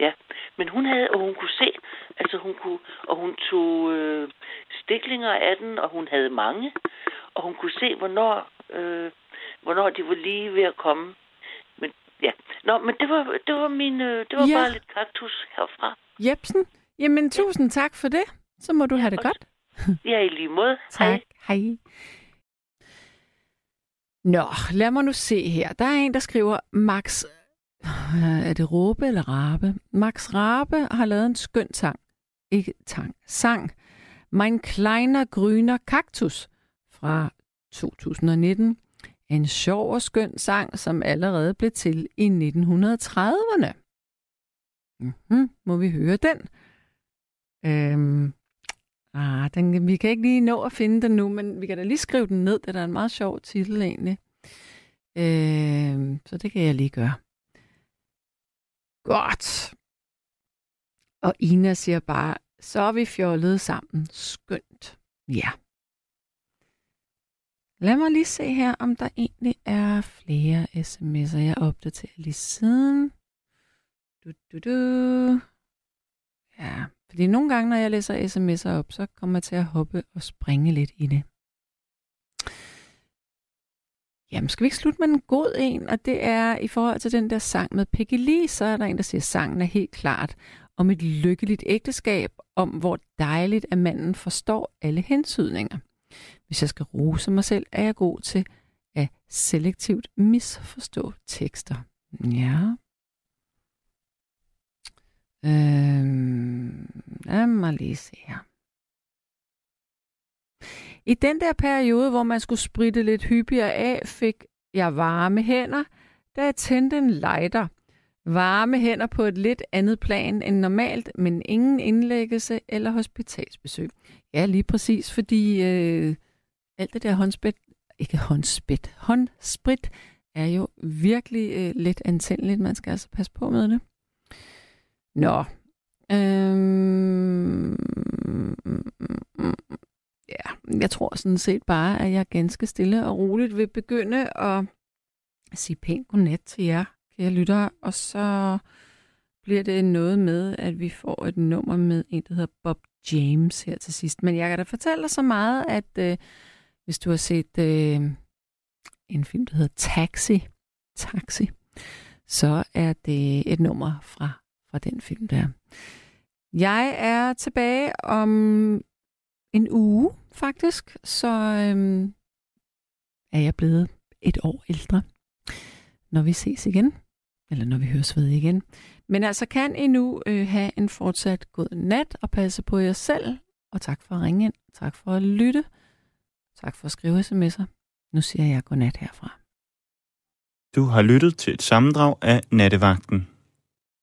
[0.00, 0.12] Ja,
[0.56, 1.72] men hun havde, og hun kunne se,
[2.16, 2.78] altså hun kunne,
[3.08, 4.28] og hun tog øh,
[4.82, 6.72] stiklinger af den, og hun havde mange,
[7.34, 9.10] og hun kunne se, hvornår, øh,
[9.62, 11.14] hvornår de var lige ved at komme.
[11.78, 11.92] Men
[12.22, 12.30] ja,
[12.64, 14.54] nå, men det var, det var min, øh, det var Ja.
[14.54, 15.96] bare lidt kaktus herfra.
[16.18, 16.66] Jebsen,
[16.98, 18.24] jamen tusind tak for det.
[18.58, 19.44] Så må du have det godt.
[20.04, 20.78] Ja, i lige måde.
[20.90, 21.06] Tak.
[21.08, 21.20] Hej.
[21.48, 21.76] Hej.
[24.24, 25.72] Nå, lad mig nu se her.
[25.72, 27.24] Der er en, der skriver, Max...
[27.84, 29.74] Øh, er det Råbe eller Rabe?
[29.92, 32.00] Max Rabe har lavet en skøn sang.
[32.50, 33.14] Ikke tang.
[33.26, 33.72] Sang.
[34.32, 36.48] Mein kleiner grüner Kaktus
[36.90, 37.32] fra
[37.72, 38.76] 2019.
[39.28, 43.72] En sjov og skøn sang, som allerede blev til i 1930'erne.
[45.00, 45.50] Mm-hmm.
[45.66, 46.38] Må vi høre den?
[47.66, 48.34] Øhm,
[49.14, 51.84] Ah, den, vi kan ikke lige nå at finde den nu, men vi kan da
[51.84, 52.58] lige skrive den ned.
[52.58, 54.18] Det er da en meget sjov titel egentlig.
[55.16, 57.14] Øh, så det kan jeg lige gøre.
[59.04, 59.74] Godt.
[61.22, 64.06] Og Ina siger bare, så er vi fjollet sammen.
[64.10, 64.98] Skønt.
[65.28, 65.50] Ja.
[67.80, 73.12] Lad mig lige se her, om der egentlig er flere sms'er, jeg opdaterer lige siden.
[74.24, 74.76] Du, du, du.
[76.58, 80.02] Ja, fordi nogle gange, når jeg læser sms'er op, så kommer jeg til at hoppe
[80.14, 81.22] og springe lidt i det.
[84.32, 85.88] Jamen, skal vi ikke slutte med en god en?
[85.88, 88.84] Og det er i forhold til den der sang med Peggy Lee, så er der
[88.84, 90.36] en, der siger, at sangen er helt klart
[90.76, 95.78] om et lykkeligt ægteskab, om hvor dejligt, at manden forstår alle hensydninger.
[96.46, 98.46] Hvis jeg skal rose mig selv, er jeg god til
[98.94, 101.74] at selektivt misforstå tekster.
[102.24, 102.76] Ja,
[105.44, 108.38] Øhm, lad mig lige se her.
[111.06, 115.84] I den der periode, hvor man skulle spritte lidt hyppigere af, fik jeg varme hænder,
[116.36, 117.66] da jeg tændte en lighter.
[118.24, 123.90] Varme hænder på et lidt andet plan end normalt, men ingen indlæggelse eller hospitalsbesøg.
[124.34, 126.14] Ja, lige præcis, fordi øh,
[126.78, 127.56] alt det der håndsprit,
[127.98, 129.90] ikke håndsprit, håndsprit,
[130.34, 132.60] er jo virkelig øh, lidt antændeligt.
[132.60, 133.80] Man skal altså passe på med det.
[135.14, 135.44] Nå.
[136.12, 137.76] Øhm,
[140.28, 144.64] ja, jeg tror sådan set bare, at jeg ganske stille og roligt vil begynde at
[145.54, 146.84] sige pænt godnat til jer,
[147.16, 148.58] kære lyttere, og så
[149.42, 152.78] bliver det noget med, at vi får et nummer med en, der hedder Bob
[153.12, 154.22] James her til sidst.
[154.22, 156.16] Men jeg kan da fortælle dig så meget, at øh,
[156.84, 158.00] hvis du har set øh,
[159.08, 160.46] en film, der hedder Taxi.
[160.96, 161.50] Taxi.
[162.28, 165.48] Så er det et nummer fra, fra den film der.
[166.52, 168.30] Jeg er tilbage om
[169.52, 170.96] en uge, faktisk.
[171.04, 172.14] Så øhm,
[173.32, 173.90] er jeg blevet
[174.22, 175.02] et år ældre,
[176.10, 176.94] når vi ses igen.
[177.50, 178.62] Eller når vi høres ved igen.
[179.08, 182.92] Men altså kan I nu øh, have en fortsat god nat og passe på jer
[182.92, 183.38] selv.
[183.72, 184.52] Og tak for at ringe ind.
[184.74, 185.64] Tak for at lytte.
[186.60, 187.64] Tak for at skrive sms'er.
[188.12, 189.40] Nu siger jeg godnat herfra.
[190.76, 193.28] Du har lyttet til et sammendrag af Nattevagten.